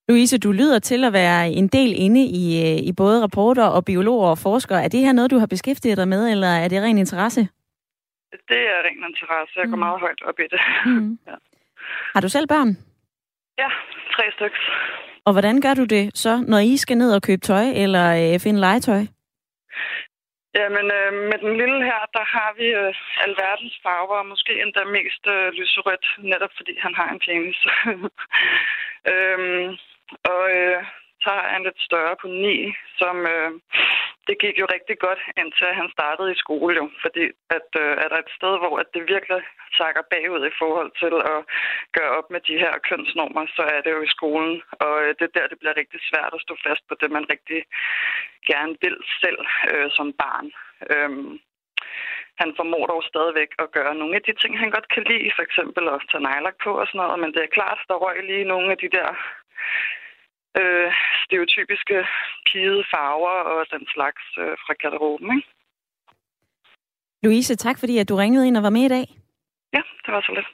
[0.08, 3.84] Louise, du lyder til at være en del inde i, øh, i både rapporter og
[3.84, 4.84] biologer og forskere.
[4.84, 7.48] Er det her noget, du har beskæftiget dig med, eller er det ren interesse?
[8.48, 9.54] Det er ren interesse.
[9.60, 9.84] Jeg går mm.
[9.86, 10.60] meget højt op i det.
[10.86, 11.18] Mm.
[11.30, 11.36] ja.
[12.14, 12.70] Har du selv børn?
[13.58, 13.68] Ja,
[14.14, 14.60] tre stykker.
[15.26, 18.40] Og hvordan gør du det så, når I skal ned og købe tøj eller øh,
[18.40, 19.02] finde legetøj?
[20.58, 22.94] Jamen, øh, med den lille her, der har vi øh,
[23.26, 27.60] alverdens farver, og måske endda mest øh, lyserødt, netop fordi han har en penis.
[29.12, 29.66] øhm,
[30.32, 30.78] og øh,
[31.22, 33.50] så har jeg en lidt større på 9, som øh,
[34.28, 36.86] det gik jo rigtig godt, indtil han startede i skole jo.
[37.04, 37.24] Fordi
[37.56, 39.42] at, øh, er der et sted, hvor at det virkelig
[39.78, 41.38] sakker bagud i forhold til at
[41.96, 44.62] gøre op med de her kønsnormer, så er det jo i skolen.
[44.84, 47.30] Og øh, det er der, det bliver rigtig svært at stå fast på det, man
[47.34, 47.60] rigtig
[48.50, 49.40] gerne vil selv
[49.72, 50.46] øh, som barn.
[50.92, 51.32] Øhm,
[52.42, 55.42] han formår dog stadigvæk at gøre nogle af de ting, han godt kan lide, for
[55.48, 58.50] eksempel at tage nejlagt på og sådan noget, men det er klart, der røg lige
[58.52, 59.08] nogle af de der
[60.60, 60.88] øh,
[61.24, 61.96] stereotypiske
[62.48, 65.28] pigede farver og den slags øh, fra garderoben.
[65.36, 65.48] Ikke?
[67.24, 69.06] Louise, tak fordi at du ringede ind og var med i dag.
[69.76, 70.48] Ja, det var så lidt.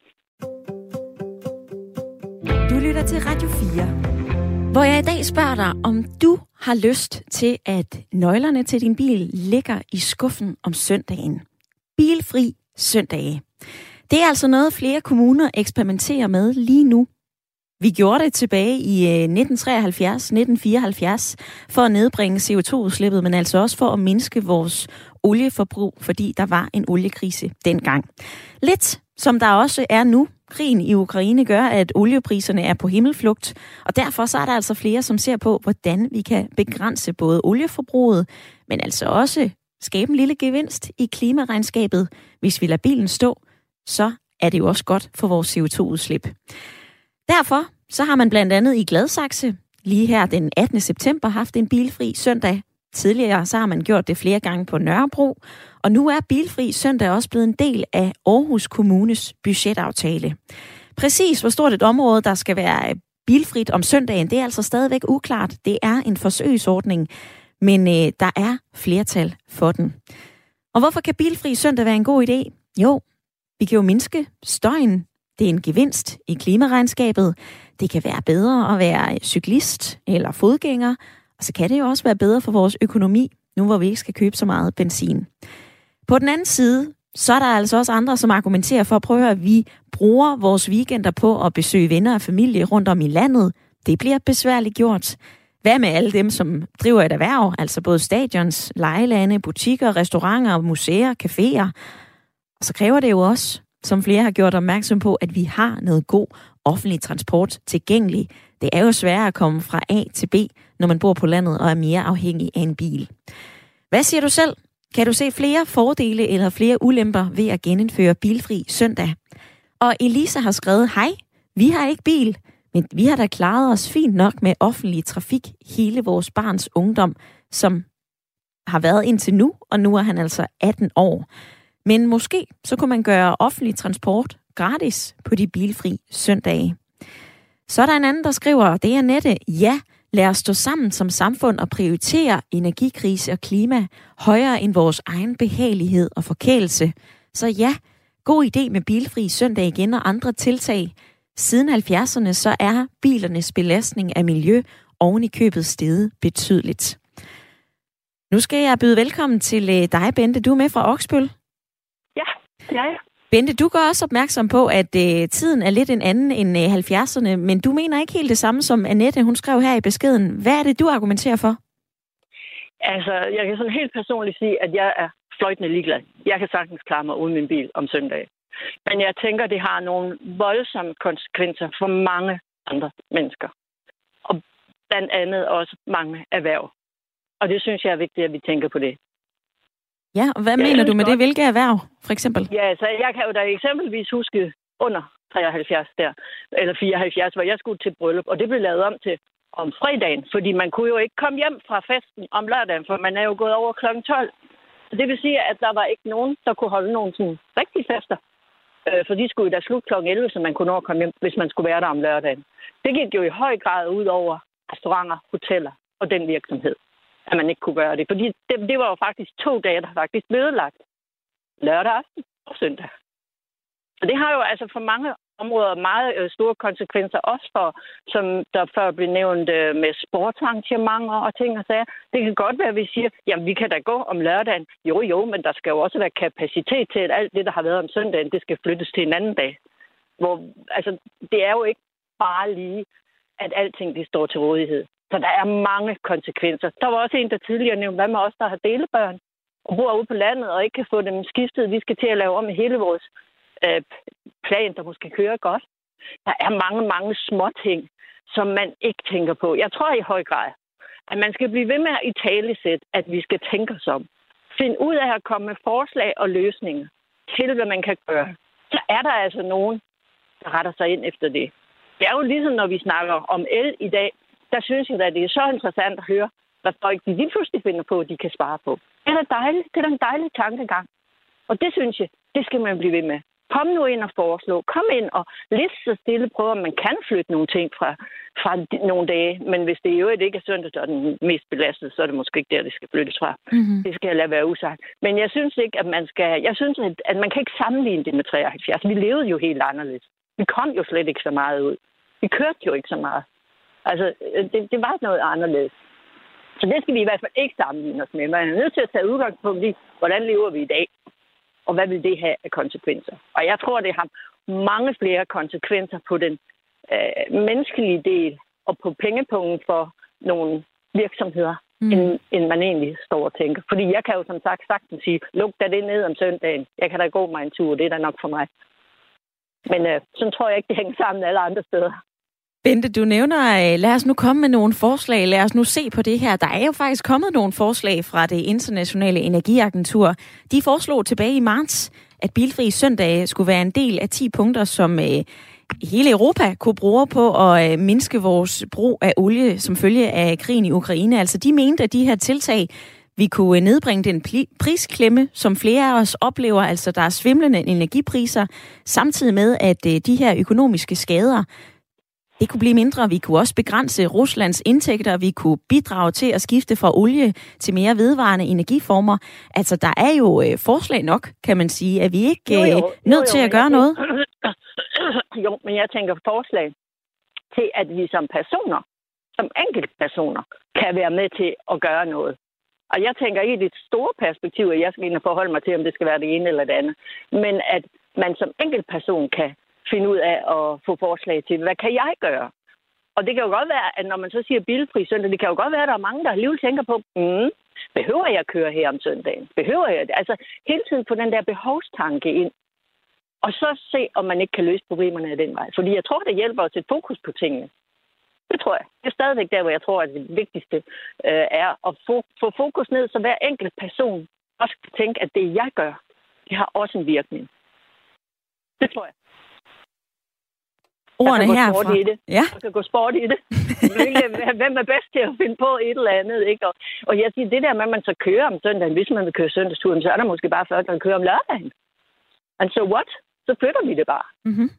[2.70, 7.12] Du lytter til Radio 4, hvor jeg i dag spørger dig, om du har lyst
[7.30, 11.40] til, at nøglerne til din bil ligger i skuffen om søndagen.
[11.96, 13.42] Bilfri søndage.
[14.10, 17.06] Det er altså noget, flere kommuner eksperimenterer med lige nu
[17.80, 19.34] vi gjorde det tilbage i øh, 1973-1974
[21.70, 24.88] for at nedbringe CO2-udslippet, men altså også for at mindske vores
[25.22, 28.04] olieforbrug, fordi der var en oliekrise dengang.
[28.62, 30.28] Lidt som der også er nu.
[30.50, 33.54] Krigen i Ukraine gør, at oliepriserne er på himmelflugt,
[33.86, 37.40] og derfor så er der altså flere, som ser på, hvordan vi kan begrænse både
[37.44, 38.28] olieforbruget,
[38.68, 39.50] men altså også
[39.82, 42.08] skabe en lille gevinst i klimaregnskabet.
[42.40, 43.40] Hvis vi lader bilen stå,
[43.88, 46.28] så er det jo også godt for vores CO2-udslip.
[47.30, 50.80] Derfor så har man blandt andet i Gladsaxe lige her den 18.
[50.80, 52.62] september haft en bilfri søndag.
[52.94, 55.38] Tidligere så har man gjort det flere gange på Nørrebro,
[55.82, 60.36] og nu er bilfri søndag også blevet en del af Aarhus Kommunes budgetaftale.
[60.96, 62.94] Præcis hvor stort et område, der skal være
[63.26, 65.56] bilfrit om søndagen, det er altså stadigvæk uklart.
[65.64, 67.08] Det er en forsøgsordning,
[67.60, 69.94] men øh, der er flertal for den.
[70.74, 72.70] Og hvorfor kan bilfri søndag være en god idé?
[72.82, 73.00] Jo,
[73.60, 75.06] vi kan jo mindske støjen
[75.40, 77.34] det er en gevinst i klimaregnskabet.
[77.80, 80.94] Det kan være bedre at være cyklist eller fodgænger,
[81.38, 84.00] og så kan det jo også være bedre for vores økonomi, nu hvor vi ikke
[84.00, 85.26] skal købe så meget benzin.
[86.08, 89.30] På den anden side, så er der altså også andre, som argumenterer for at prøve,
[89.30, 93.52] at vi bruger vores weekender på at besøge venner og familie rundt om i landet.
[93.86, 95.16] Det bliver besværligt gjort.
[95.62, 101.14] Hvad med alle dem, som driver et erhverv, altså både stadions, lejelande, butikker, restauranter, museer,
[101.24, 101.70] caféer?
[102.60, 105.78] Og så kræver det jo også som flere har gjort opmærksom på, at vi har
[105.82, 106.26] noget god
[106.64, 108.28] offentlig transport tilgængelig.
[108.60, 110.34] Det er jo sværere at komme fra A til B,
[110.78, 113.10] når man bor på landet og er mere afhængig af en bil.
[113.88, 114.56] Hvad siger du selv?
[114.94, 119.14] Kan du se flere fordele eller flere ulemper ved at genindføre bilfri søndag?
[119.80, 121.10] Og Elisa har skrevet, hej,
[121.56, 122.38] vi har ikke bil,
[122.74, 127.16] men vi har da klaret os fint nok med offentlig trafik hele vores barns ungdom,
[127.52, 127.84] som
[128.66, 131.24] har været indtil nu, og nu er han altså 18 år.
[131.86, 136.76] Men måske så kunne man gøre offentlig transport gratis på de bilfri søndage.
[137.68, 139.80] Så er der en anden, der skriver, det er Nette, ja,
[140.12, 143.86] lad os stå sammen som samfund og prioritere energikrise og klima
[144.18, 146.92] højere end vores egen behagelighed og forkælelse.
[147.34, 147.74] Så ja,
[148.24, 150.94] god idé med bilfri søndag igen og andre tiltag.
[151.36, 154.62] Siden 70'erne så er bilernes belastning af miljø
[155.00, 156.98] oven i købet steget betydeligt.
[158.32, 160.40] Nu skal jeg byde velkommen til øh, dig, Bente.
[160.40, 161.30] Du er med fra Oksbøl.
[162.72, 162.84] Ja.
[163.30, 166.74] Bente, du gør også opmærksom på, at øh, tiden er lidt en anden end øh,
[166.74, 170.42] 70'erne, men du mener ikke helt det samme som Annette, hun skrev her i beskeden.
[170.42, 171.54] Hvad er det, du argumenterer for?
[172.80, 176.00] Altså, jeg kan sådan helt personligt sige, at jeg er fløjtende ligeglad.
[176.26, 178.28] Jeg kan sagtens klare mig uden min bil om søndag.
[178.86, 183.48] Men jeg tænker, det har nogle voldsomme konsekvenser for mange andre mennesker.
[184.24, 184.42] Og
[184.88, 186.72] blandt andet også mange erhverv.
[187.40, 188.98] Og det synes jeg er vigtigt, at vi tænker på det.
[190.18, 191.10] Ja, og hvad ja, mener du med godt.
[191.10, 191.22] det?
[191.22, 192.42] Hvilke erhverv, for eksempel?
[192.52, 196.12] Ja, så jeg kan jo da eksempelvis huske under 73 der,
[196.52, 199.18] eller 74, hvor jeg skulle til bryllup, og det blev lavet om til
[199.52, 203.16] om fredagen, fordi man kunne jo ikke komme hjem fra festen om lørdagen, for man
[203.16, 203.86] er jo gået over kl.
[204.06, 204.30] 12.
[204.90, 208.16] Det vil sige, at der var ikke nogen, der kunne holde nogen sådan rigtige fester.
[208.88, 209.94] Øh, for de skulle jo da slutte kl.
[209.94, 212.44] 11, så man kunne nå at komme hjem, hvis man skulle være der om lørdagen.
[212.84, 214.38] Det gik jo i høj grad ud over
[214.72, 216.74] restauranter, hoteller og den virksomhed
[217.30, 218.06] at man ikke kunne gøre det.
[218.10, 220.80] Fordi det, det var jo faktisk to dage, der faktisk blev lagt.
[221.62, 222.88] Lørdag aften og søndag.
[224.00, 227.68] Og det har jo altså for mange områder meget øh, store konsekvenser, også for,
[228.08, 231.84] som der før blev nævnt, øh, med sportsarrangementer og ting og sager.
[232.12, 234.66] Det kan godt være, at vi siger, jamen vi kan da gå om lørdagen.
[234.84, 237.62] Jo, jo, men der skal jo også være kapacitet til, at alt det, der har
[237.62, 239.58] været om søndagen, det skal flyttes til en anden dag.
[240.18, 240.34] Hvor,
[240.70, 240.98] altså,
[241.32, 241.80] det er jo ikke
[242.18, 242.84] bare lige,
[243.38, 244.84] at alting det står til rådighed.
[245.10, 246.70] Så der er mange konsekvenser.
[246.80, 249.18] Der var også en, der tidligere nævnte, hvad med os, der har delebørn
[249.64, 251.70] og bor ude på landet og ikke kan få dem skiftet.
[251.70, 253.02] Vi skal til at lave om i hele vores
[253.66, 253.82] øh,
[254.44, 255.64] plan, der måske kører godt.
[256.26, 257.88] Der er mange, mange små ting,
[258.34, 259.54] som man ikke tænker på.
[259.54, 260.50] Jeg tror i høj grad,
[261.10, 264.06] at man skal blive ved med at i talesæt, at vi skal tænke os om.
[264.58, 266.86] Find ud af at komme med forslag og løsninger
[267.36, 268.34] til, hvad man kan gøre.
[268.70, 269.80] Så er der altså nogen,
[270.44, 271.52] der retter sig ind efter det.
[271.98, 274.10] Det er jo ligesom, når vi snakker om el i dag,
[274.52, 276.28] der synes jeg at det er så interessant at høre,
[276.62, 278.78] hvad folk de lige pludselig finder på, at de kan svare på.
[279.04, 279.68] Det er da dejligt.
[279.72, 280.86] Det er da en dejlig tankegang.
[281.48, 283.20] Og det synes jeg, det skal man blive ved med.
[283.56, 284.62] Kom nu ind og foreslå.
[284.74, 287.90] Kom ind og lidt så stille prøve, om man kan flytte nogle ting fra,
[288.42, 288.52] fra
[288.86, 289.32] nogle dage.
[289.52, 292.06] Men hvis det i øvrigt ikke er søndag, der er den mest belastede, så er
[292.06, 293.30] det måske ikke der, det skal flyttes fra.
[293.52, 293.82] Mm-hmm.
[293.84, 294.80] Det skal jeg lade være usagt.
[295.02, 296.42] Men jeg synes ikke, at man skal...
[296.42, 298.84] Jeg synes, at man kan ikke sammenligne det med 73.
[298.84, 300.04] Vi levede jo helt anderledes.
[300.38, 301.76] Vi kom jo slet ikke så meget ud.
[302.20, 303.22] Vi kørte jo ikke så meget.
[303.84, 305.72] Altså, øh, det, det var noget anderledes.
[306.60, 308.28] Så det skal vi i hvert fald ikke sammenligne os med.
[308.28, 310.88] Man er nødt til at tage udgangspunkt i, hvordan lever vi i dag,
[311.66, 313.16] og hvad vil det have af konsekvenser.
[313.36, 314.08] Og jeg tror, det har
[314.52, 316.38] mange flere konsekvenser på den
[316.92, 320.64] øh, menneskelige del og på pengepunkten for nogle
[320.94, 321.92] virksomheder, mm.
[321.92, 323.62] end, end man egentlig står og tænker.
[323.68, 326.66] Fordi jeg kan jo som sagt sagtens sige, luk da det ned om søndagen.
[326.78, 328.46] Jeg kan da gå mig en tur, det er da nok for mig.
[329.70, 331.92] Men øh, sådan tror jeg ikke, det hænger sammen alle andre steder.
[332.64, 335.90] Bente, du nævner, øh, lad os nu komme med nogle forslag, lad os nu se
[335.90, 336.36] på det her.
[336.36, 340.14] Der er jo faktisk kommet nogle forslag fra det internationale energiagentur.
[340.52, 341.90] De foreslog tilbage i marts,
[342.22, 345.24] at bilfri søndag skulle være en del af 10 punkter, som øh,
[345.82, 350.38] hele Europa kunne bruge på at øh, mindske vores brug af olie som følge af
[350.38, 351.20] krigen i Ukraine.
[351.20, 352.68] Altså de mente, at de her tiltag
[353.16, 354.22] vi kunne øh, nedbringe den
[354.58, 358.46] prisklemme, som flere af os oplever, altså der er svimlende energipriser,
[358.84, 361.44] samtidig med, at øh, de her økonomiske skader,
[362.40, 363.08] det kunne blive mindre.
[363.08, 365.18] Vi kunne også begrænse Ruslands indtægter.
[365.18, 369.16] Vi kunne bidrage til at skifte fra olie til mere vedvarende energiformer.
[369.54, 371.94] Altså, der er jo øh, forslag nok, kan man sige.
[372.04, 373.92] Er vi ikke jo, jo, øh, nødt jo, jo, til at gøre noget?
[375.44, 376.66] Jo, men jeg tænker forslag
[377.56, 378.80] til, at vi som personer,
[379.36, 380.42] som enkeltpersoner,
[380.80, 382.36] kan være med til at gøre noget.
[382.92, 385.62] Og jeg tænker ikke i det store perspektiv, at jeg skal ind og forholde mig
[385.62, 386.94] til, om det skal være det ene eller det andet.
[387.32, 387.84] Men at
[388.16, 389.50] man som enkeltperson kan
[389.90, 392.50] finde ud af at få forslag til, hvad kan jeg gøre?
[393.16, 395.48] Og det kan jo godt være, at når man så siger bilfri søndag, det kan
[395.48, 397.50] jo godt være, at der er mange, der alligevel tænker på, mm,
[397.94, 399.48] behøver jeg at køre her om søndagen?
[399.56, 400.14] Behøver jeg det?
[400.16, 400.36] Altså
[400.68, 402.50] hele tiden få den der behovstanke ind.
[403.42, 405.68] Og så se, om man ikke kan løse problemerne af den vej.
[405.74, 407.68] Fordi jeg tror, det hjælper os et fokus på tingene.
[408.50, 408.86] Det tror jeg.
[409.02, 410.76] Det er stadigvæk der, hvor jeg tror, at det vigtigste
[411.24, 415.54] øh, er at få, få fokus ned, så hver enkelt person også tænke, at det,
[415.54, 415.94] jeg gør,
[416.48, 417.48] det har også en virkning.
[418.80, 419.14] Det tror jeg.
[421.24, 421.94] Ordene der her fra...
[422.00, 422.16] i det.
[422.36, 422.44] Ja.
[422.54, 423.38] Der kan gå sport i det.
[424.60, 426.62] Hvem er bedst til at finde på et eller andet, ikke?
[426.68, 426.74] Og,
[427.10, 429.38] og jeg siger, det der med, at man så kører om søndagen, hvis man vil
[429.38, 431.70] køre søndagsturen, så er der måske bare først, at man kører om lørdagen.
[432.60, 433.10] And so what?
[433.46, 434.26] Så flytter vi det bare.
[434.44, 434.70] Mm-hmm.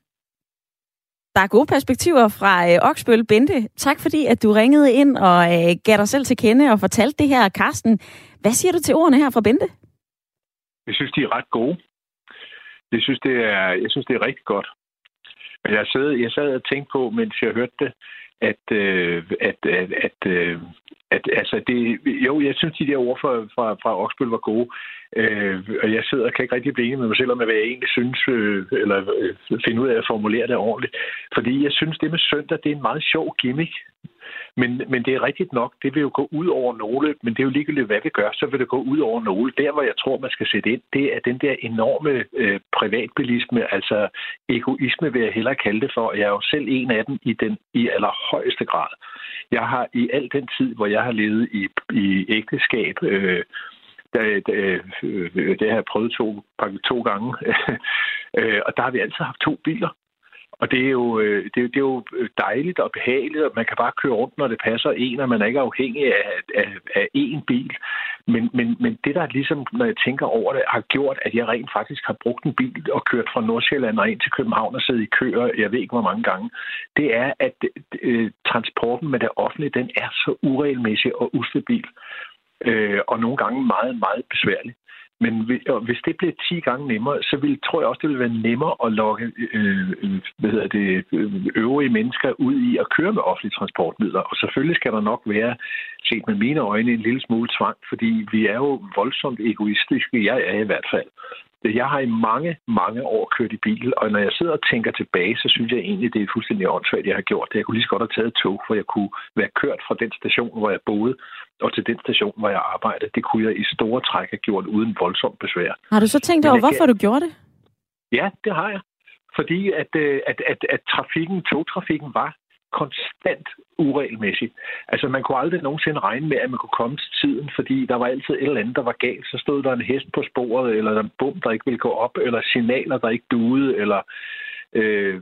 [1.36, 3.68] Der er gode perspektiver fra øh, Oksbøl Bente.
[3.86, 7.18] Tak fordi, at du ringede ind og øh, gav dig selv til kende og fortalte
[7.24, 8.00] det her, Karsten.
[8.42, 9.68] Hvad siger du til ordene her fra Bente?
[10.88, 11.78] Jeg synes, de er ret gode.
[12.92, 14.68] Jeg synes, det er, jeg synes, det er rigtig godt.
[15.64, 17.92] Men jeg sad, jeg sad og tænkte på, mens jeg hørte det,
[18.42, 20.60] at, øh, at, at, at, øh,
[21.12, 24.68] at altså det, jo, jeg synes, de der ord fra, fra, fra Oksbøl var gode.
[25.16, 27.56] Øh, og jeg sidder og kan ikke rigtig blive enig med mig selv om, hvad
[27.56, 30.96] jeg egentlig synes, øh, eller øh, finde ud af at formulere det ordentligt.
[31.36, 33.74] Fordi jeg synes, det med søndag, det er en meget sjov gimmick.
[34.58, 37.40] Men, men det er rigtigt nok, det vil jo gå ud over nogle, men det
[37.40, 39.52] er jo ligegyldigt, hvad vi gør, så vil det gå ud over nogle.
[39.58, 43.74] Der, hvor jeg tror, man skal sætte ind, det er den der enorme øh, privatbilisme,
[43.74, 44.08] altså
[44.50, 46.14] egoisme vil jeg hellere kalde det for.
[46.14, 48.92] Jeg er jo selv en af dem i den i allerhøjeste grad.
[49.52, 53.44] Jeg har i al den tid, hvor jeg har levet i, i ægteskab, øh,
[54.14, 56.44] det, det, øh, det har jeg prøvet to,
[56.90, 57.34] to gange.
[58.38, 59.90] Øh, og der har vi altid haft to biler.
[60.62, 61.20] Og øh, det er, jo,
[61.54, 64.38] det, er, det er jo øh, dejligt og behageligt, og man kan bare køre rundt,
[64.38, 67.72] når det passer en, og man er ikke afhængig af, af, af én bil.
[68.28, 71.48] Men, men, men det, der ligesom, når jeg tænker over det, har gjort, at jeg
[71.48, 74.82] rent faktisk har brugt en bil og kørt fra Nordsjælland og ind til København og
[74.82, 76.50] siddet i køer, jeg ved ikke hvor mange gange,
[76.98, 77.56] det er, at
[78.02, 81.86] øh, transporten med det offentlige, den er så uregelmæssig og ustabil.
[82.66, 84.74] Øh, og nogle gange meget, meget besværlig.
[85.24, 85.34] Men
[85.88, 88.76] hvis det bliver 10 gange nemmere, så vil, tror jeg også, det vil være nemmere
[88.86, 93.22] at lokke øh, øh hvad hedder det, øh, øvrige mennesker ud i at køre med
[93.22, 94.20] offentlige transportmidler.
[94.20, 95.56] Og selvfølgelig skal der nok være,
[96.10, 100.26] set med mine øjne, en lille smule tvang, fordi vi er jo voldsomt egoistiske.
[100.30, 101.10] Jeg er i hvert fald.
[101.64, 104.92] Jeg har i mange, mange år kørt i bil, og når jeg sidder og tænker
[104.92, 107.58] tilbage, så synes jeg egentlig, det er fuldstændig åndssvagt, jeg har gjort det.
[107.58, 110.12] Jeg kunne lige så godt have taget tog, for jeg kunne være kørt fra den
[110.20, 111.16] station, hvor jeg boede,
[111.62, 113.12] og til den station, hvor jeg arbejdede.
[113.16, 115.74] Det kunne jeg i store træk have gjort uden voldsomt besvær.
[115.92, 117.34] Har du så tænkt over, hvorfor du gjorde det?
[118.12, 118.82] Ja, det har jeg.
[119.36, 122.30] Fordi at, øh, at, at, at trafikken, togtrafikken var
[122.80, 123.48] konstant
[123.78, 124.54] uregelmæssigt.
[124.88, 127.96] Altså, man kunne aldrig nogensinde regne med, at man kunne komme til tiden, fordi der
[127.96, 129.26] var altid et eller andet, der var galt.
[129.32, 132.18] Så stod der en hest på sporet, eller en bum, der ikke ville gå op,
[132.18, 134.02] eller signaler, der ikke duede, eller
[134.74, 135.22] øh,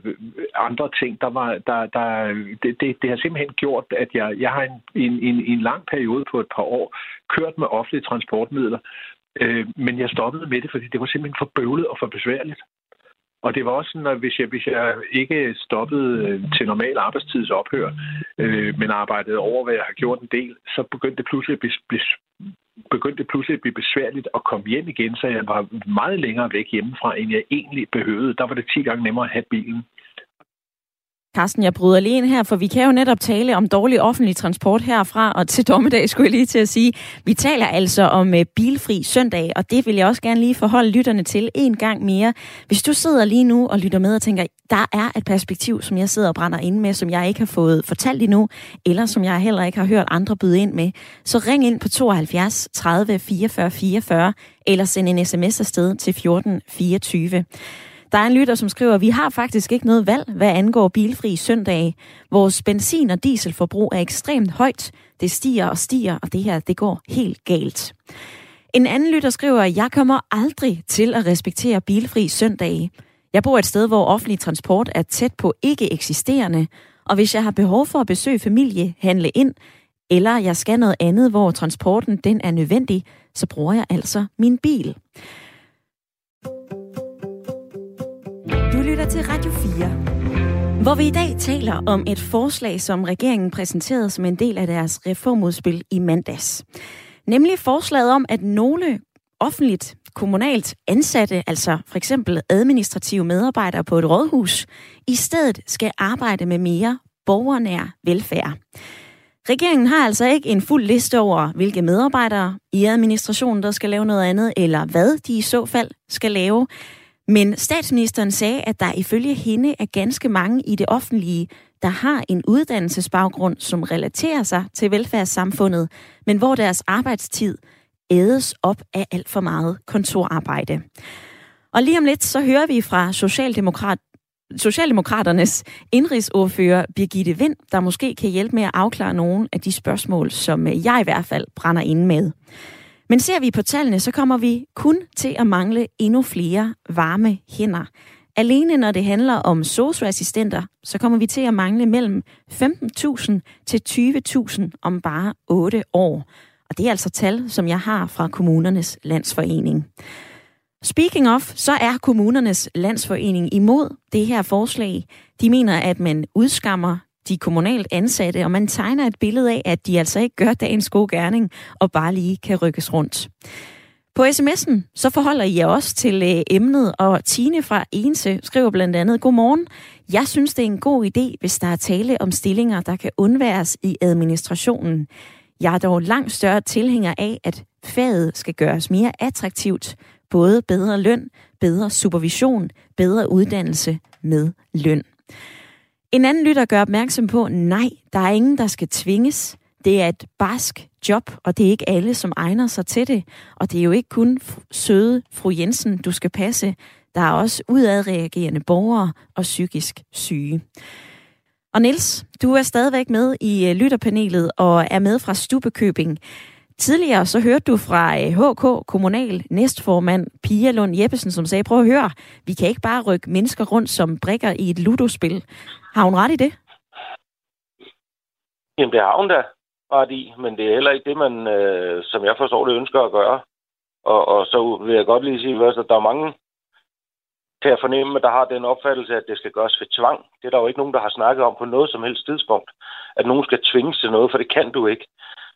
[0.54, 1.20] andre ting.
[1.20, 2.32] Der var, der, der,
[2.62, 5.82] det, det, det har simpelthen gjort, at jeg, jeg har en, en, en, en lang
[5.90, 6.96] periode på et par år
[7.36, 8.78] kørt med offentlige transportmidler,
[9.40, 12.60] øh, men jeg stoppede med det, fordi det var simpelthen for bøvlet og for besværligt.
[13.42, 16.98] Og det var også sådan, at hvis jeg, hvis jeg ikke stoppede øh, til normal
[16.98, 17.90] arbejdstidsophør,
[18.38, 21.60] øh, men arbejdede over, hvad jeg har gjort en del, så begyndte det pludselig at
[21.60, 22.00] blive,
[22.90, 25.60] begyndte det pludselig at blive besværligt at komme hjem igen, så jeg var
[26.00, 28.34] meget længere væk hjemmefra, end jeg egentlig behøvede.
[28.38, 29.82] Der var det 10 gange nemmere at have bilen.
[31.36, 34.36] Carsten, jeg bryder lige ind her, for vi kan jo netop tale om dårlig offentlig
[34.36, 36.92] transport herfra og til dommedag, skulle jeg lige til at sige.
[37.24, 40.90] Vi taler altså om øh, bilfri søndag, og det vil jeg også gerne lige forholde
[40.90, 42.34] lytterne til en gang mere.
[42.66, 45.98] Hvis du sidder lige nu og lytter med og tænker, der er et perspektiv, som
[45.98, 48.48] jeg sidder og brænder ind med, som jeg ikke har fået fortalt endnu,
[48.86, 50.90] eller som jeg heller ikke har hørt andre byde ind med,
[51.24, 54.32] så ring ind på 72 30 44 44,
[54.66, 57.44] eller send en sms afsted til 14 24.
[58.12, 61.36] Der er en lytter, som skriver, vi har faktisk ikke noget valg, hvad angår bilfri
[61.36, 61.94] søndage.
[62.30, 64.90] Vores benzin- og dieselforbrug er ekstremt højt.
[65.20, 67.94] Det stiger og stiger, og det her, det går helt galt.
[68.74, 72.90] En anden lytter skriver, jeg kommer aldrig til at respektere bilfri søndage.
[73.32, 76.66] Jeg bor et sted, hvor offentlig transport er tæt på ikke eksisterende,
[77.04, 79.54] og hvis jeg har behov for at besøge familie, handle ind,
[80.10, 84.58] eller jeg skal noget andet, hvor transporten den er nødvendig, så bruger jeg altså min
[84.58, 84.94] bil.
[88.78, 94.10] Lytter til Radio 4, hvor vi i dag taler om et forslag, som regeringen præsenterede
[94.10, 96.64] som en del af deres reformudspil i mandags.
[97.26, 99.00] Nemlig forslaget om, at nogle
[99.40, 104.66] offentligt kommunalt ansatte, altså for eksempel administrative medarbejdere på et rådhus,
[105.08, 108.52] i stedet skal arbejde med mere borgernær velfærd.
[109.48, 114.04] Regeringen har altså ikke en fuld liste over, hvilke medarbejdere i administrationen, der skal lave
[114.04, 116.66] noget andet, eller hvad de i så fald skal lave.
[117.30, 121.48] Men statsministeren sagde, at der ifølge hende er ganske mange i det offentlige,
[121.82, 125.92] der har en uddannelsesbaggrund, som relaterer sig til velfærdssamfundet,
[126.26, 127.58] men hvor deres arbejdstid
[128.10, 130.82] ædes op af alt for meget kontorarbejde.
[131.72, 133.98] Og lige om lidt, så hører vi fra Socialdemokrat,
[134.56, 140.30] Socialdemokraternes indrigsordfører Birgitte Vind, der måske kan hjælpe med at afklare nogle af de spørgsmål,
[140.30, 142.30] som jeg i hvert fald brænder ind med.
[143.10, 147.38] Men ser vi på tallene, så kommer vi kun til at mangle endnu flere varme
[147.48, 147.84] hænder.
[148.36, 153.32] Alene når det handler om socioassistenter, så kommer vi til at mangle mellem 15.000
[153.66, 156.24] til 20.000 om bare 8 år.
[156.70, 159.86] Og det er altså tal, som jeg har fra kommunernes landsforening.
[160.82, 165.04] Speaking of, så er kommunernes landsforening imod det her forslag.
[165.40, 166.98] De mener, at man udskammer
[167.28, 170.90] de kommunalt ansatte, og man tegner et billede af, at de altså ikke gør dagens
[170.90, 171.50] gode gerning
[171.80, 173.28] og bare lige kan rykkes rundt.
[174.14, 178.70] På sms'en så forholder I jer også til øh, emnet, og Tine fra Ense skriver
[178.70, 179.66] blandt andet, Godmorgen,
[180.12, 183.10] jeg synes det er en god idé, hvis der er tale om stillinger, der kan
[183.16, 185.06] undværes i administrationen.
[185.60, 189.96] Jeg er dog langt større tilhænger af, at faget skal gøres mere attraktivt.
[190.30, 191.28] Både bedre løn,
[191.60, 195.02] bedre supervision, bedre uddannelse med løn.
[196.12, 199.56] En anden lytter gør opmærksom på, nej, der er ingen, der skal tvinges.
[199.84, 203.24] Det er et barsk job, og det er ikke alle, som egner sig til det.
[203.56, 204.38] Og det er jo ikke kun
[204.70, 206.74] søde fru Jensen, du skal passe.
[207.14, 210.62] Der er også udadreagerende borgere og psykisk syge.
[211.74, 216.18] Og Nils, du er stadigvæk med i øh, lytterpanelet og er med fra Stubekøbing.
[216.78, 221.80] Tidligere så hørte du fra øh, HK Kommunal næstformand Pia Lund Jeppesen, som sagde, prøv
[221.80, 222.10] at høre,
[222.46, 225.44] vi kan ikke bare rykke mennesker rundt som brikker i et ludospil.
[225.94, 226.52] Har hun ret i det?
[228.78, 229.42] Jamen, det har hun da
[229.92, 233.00] ret i, men det er heller ikke det, man, øh, som jeg forstår det, ønsker
[233.00, 233.40] at gøre.
[234.04, 236.34] Og, og så vil jeg godt lige sige, at altså, der er mange
[237.62, 240.18] til at fornemme, der har den opfattelse, at det skal gøres ved tvang.
[240.38, 242.70] Det er der jo ikke nogen, der har snakket om på noget som helst tidspunkt,
[243.16, 245.06] at nogen skal tvinges til noget, for det kan du ikke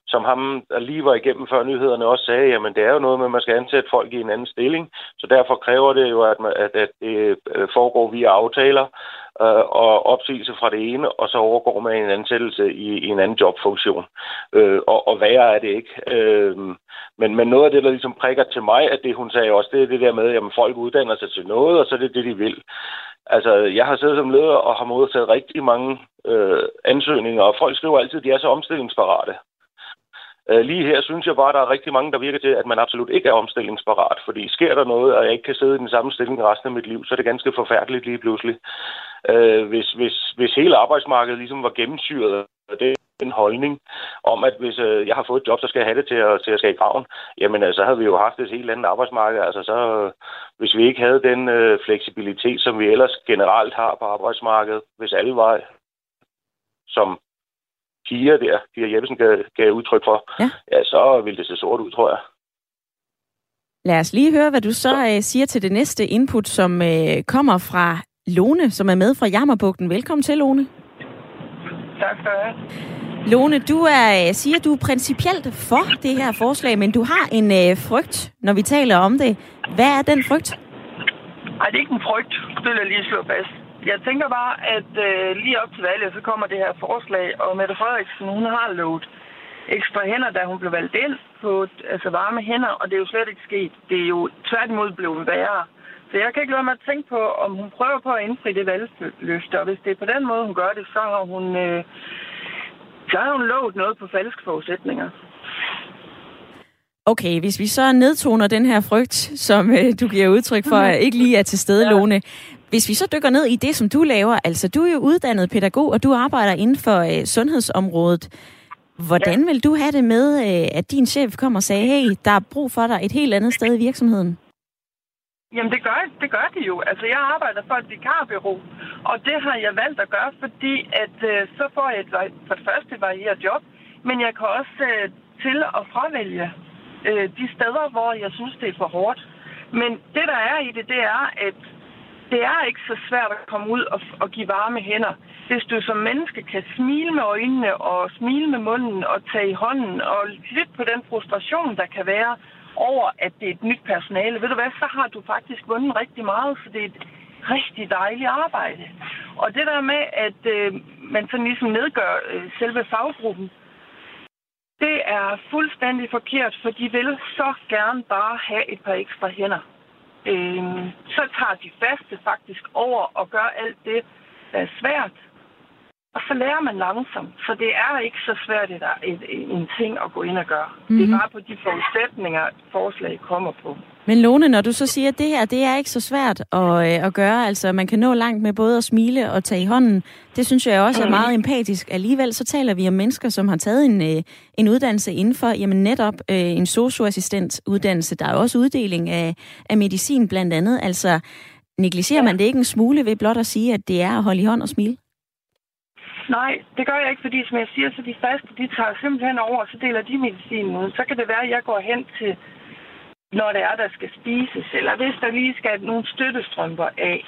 [0.06, 3.18] som ham, der lige var igennem før nyhederne, også sagde, jamen det er jo noget
[3.18, 6.22] med, at man skal ansætte folk i en anden stilling, så derfor kræver det jo,
[6.22, 8.86] at, man, at, at det øh, foregår via aftaler
[9.40, 13.20] øh, og opsigelse fra det ene, og så overgår man en ansættelse i, i en
[13.20, 14.04] anden jobfunktion.
[14.52, 15.92] Øh, og, og værre er det ikke.
[16.06, 16.56] Øh,
[17.18, 19.70] men, men noget af det, der ligesom prikker til mig, at det hun sagde også,
[19.72, 22.14] det er det der med, at folk uddanner sig til noget, og så er det
[22.14, 22.62] det, de vil.
[23.26, 27.76] Altså, jeg har siddet som leder og har modtaget rigtig mange øh, ansøgninger, og folk
[27.76, 29.34] skriver altid, at de er så omstillingsparate.
[30.50, 32.66] Øh, lige her synes jeg bare, at der er rigtig mange, der virker til, at
[32.66, 34.18] man absolut ikke er omstillingsparat.
[34.24, 36.74] Fordi sker der noget, og jeg ikke kan sidde i den samme stilling resten af
[36.74, 38.56] mit liv, så er det ganske forfærdeligt lige pludselig.
[39.28, 43.80] Øh, hvis, hvis, hvis hele arbejdsmarkedet ligesom var gennemsyret af det, en holdning
[44.24, 46.14] om, at hvis øh, jeg har fået et job, så skal jeg have det til
[46.14, 47.06] at, til at skabe graven.
[47.38, 49.40] Jamen, altså, så havde vi jo haft et helt andet arbejdsmarked.
[49.40, 50.10] Altså, så,
[50.58, 55.12] hvis vi ikke havde den øh, fleksibilitet, som vi ellers generelt har på arbejdsmarkedet, hvis
[55.12, 55.60] alle var
[56.88, 57.18] som
[58.08, 60.50] Pia der, Pia Jeppesen gav, gav udtryk for, ja.
[60.72, 62.18] ja, så vil det se sort ud, tror jeg.
[63.84, 67.22] Lad os lige høre, hvad du så øh, siger til det næste input, som øh,
[67.28, 69.90] kommer fra Lone, som er med fra Jammerbugten.
[69.90, 70.66] Velkommen til, Lone.
[72.00, 72.52] Tak for det.
[73.32, 77.24] Lone, du er, øh, siger, du er principielt for det her forslag, men du har
[77.32, 79.36] en øh, frygt, når vi taler om det.
[79.76, 80.50] Hvad er den frygt?
[81.58, 82.34] Nej, det er ikke en frygt.
[82.62, 83.63] Det vil jeg lige slå fast.
[83.90, 87.56] Jeg tænker bare, at øh, lige op til valget, så kommer det her forslag, og
[87.56, 89.08] Mette Frederiksen, hun har lovet
[89.68, 93.12] ekstra hænder, da hun blev valgt ind på altså varme hænder, og det er jo
[93.12, 93.72] slet ikke sket.
[93.88, 94.20] Det er jo
[94.50, 95.62] tværtimod blevet værre.
[96.10, 98.52] Så jeg kan ikke lade mig at tænke på, om hun prøver på at indfri
[98.52, 101.44] det valgløfte, og hvis det er på den måde, hun gør det, så har hun,
[101.56, 101.84] øh,
[103.10, 105.08] så har hun lovet noget på falske forudsætninger.
[107.06, 109.14] Okay, hvis vi så nedtoner den her frygt,
[109.48, 111.00] som øh, du giver udtryk for, mm-hmm.
[111.00, 111.90] ikke lige er til stede, ja.
[111.90, 112.20] Lone.
[112.74, 115.50] Hvis vi så dykker ned i det, som du laver, altså du er jo uddannet
[115.54, 118.24] pædagog, og du arbejder inden for øh, sundhedsområdet.
[119.08, 119.46] Hvordan ja.
[119.50, 122.48] vil du have det med, øh, at din chef kommer og sagde, hey, der er
[122.52, 124.30] brug for dig et helt andet sted i virksomheden?
[125.54, 126.76] Jamen, det gør, det gør det jo.
[126.90, 128.54] Altså, jeg arbejder for et vikarbyrå,
[129.10, 132.10] og det har jeg valgt at gøre, fordi at øh, så får jeg et,
[132.46, 133.62] for det første varieret job,
[134.08, 135.04] men jeg kan også øh,
[135.44, 136.46] til at fravælge
[137.08, 139.20] øh, de steder, hvor jeg synes, det er for hårdt.
[139.80, 141.60] Men det, der er i det, det er, at
[142.34, 145.14] det er ikke så svært at komme ud og, og give varme hænder.
[145.48, 149.60] Hvis du som menneske kan smile med øjnene og smile med munden og tage i
[149.64, 150.22] hånden og
[150.56, 152.36] lidt på den frustration, der kan være
[152.76, 155.96] over, at det er et nyt personale, ved du hvad, så har du faktisk vundet
[155.96, 157.00] rigtig meget, så det er et
[157.50, 158.84] rigtig dejligt arbejde.
[159.36, 160.72] Og det der med, at øh,
[161.14, 163.50] man sådan ligesom nedgør øh, selve faggruppen,
[164.80, 169.73] det er fuldstændig forkert, for de vil så gerne bare have et par ekstra hænder
[170.26, 170.64] øh,
[171.16, 174.00] så tager de faste faktisk over og gør alt det,
[174.52, 175.16] der er svært.
[176.14, 177.34] Og så lærer man langsomt.
[177.46, 179.22] Så det er ikke så svært et, et,
[179.56, 180.70] en ting at gå ind og gøre.
[180.72, 180.96] Mm-hmm.
[180.96, 181.18] Det er mhm.
[181.18, 183.76] bare på de forudsætninger, forslag kommer på.
[184.06, 186.60] Men Lone, når du så siger, at det her det er ikke så svært at,
[186.60, 189.66] øh, at gøre, altså man kan nå langt med både at smile og tage i
[189.66, 190.02] hånden,
[190.36, 191.34] det synes jeg også er meget mm.
[191.34, 191.90] empatisk.
[191.90, 194.22] Alligevel så taler vi om mennesker, som har taget en, øh,
[194.58, 198.16] en uddannelse inden for jamen netop øh, en socioassistent uddannelse.
[198.16, 199.34] Der er også uddeling af,
[199.70, 200.80] af medicin blandt andet.
[200.82, 201.20] Altså
[201.78, 204.42] negligerer man det ikke en smule ved blot at sige, at det er at holde
[204.42, 204.96] i hånd og smile?
[206.28, 209.38] Nej, det gør jeg ikke, fordi som jeg siger, så de faste, de tager simpelthen
[209.38, 210.90] over, og så deler de medicinen ud.
[210.98, 212.36] Så kan det være, at jeg går hen til
[213.38, 217.24] når det er, der skal spises, eller hvis der lige skal nogle støttestrømper af.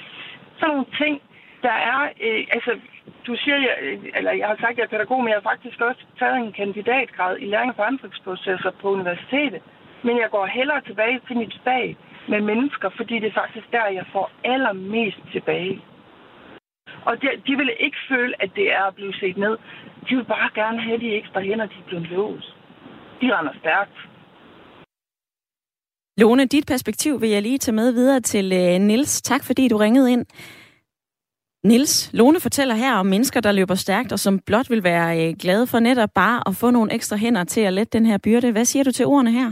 [0.59, 1.21] Sådan nogle ting,
[1.61, 2.79] der er, øh, altså,
[3.27, 5.49] du siger, jeg, øh, eller jeg har sagt, at jeg er pædagog, men jeg har
[5.51, 9.61] faktisk også taget en kandidatgrad i læring og forandringsprocesser på universitetet.
[10.03, 11.97] Men jeg går hellere tilbage til mit fag
[12.27, 15.81] med mennesker, fordi det er faktisk der, jeg får allermest tilbage.
[17.05, 19.57] Og de, de vil ikke føle, at det er at blive set ned.
[20.09, 22.55] De vil bare gerne have de ekstra hænder, de er blevet lovet.
[23.21, 23.97] De render stærkt.
[26.21, 29.21] Lone, dit perspektiv vil jeg lige tage med videre til øh, Nils.
[29.21, 30.25] Tak fordi du ringede ind.
[31.63, 35.33] Nils, Lone fortæller her om mennesker, der løber stærkt, og som blot vil være øh,
[35.41, 38.51] glade for netop bare at få nogle ekstra hænder til at lette den her byrde.
[38.51, 39.49] Hvad siger du til ordene her?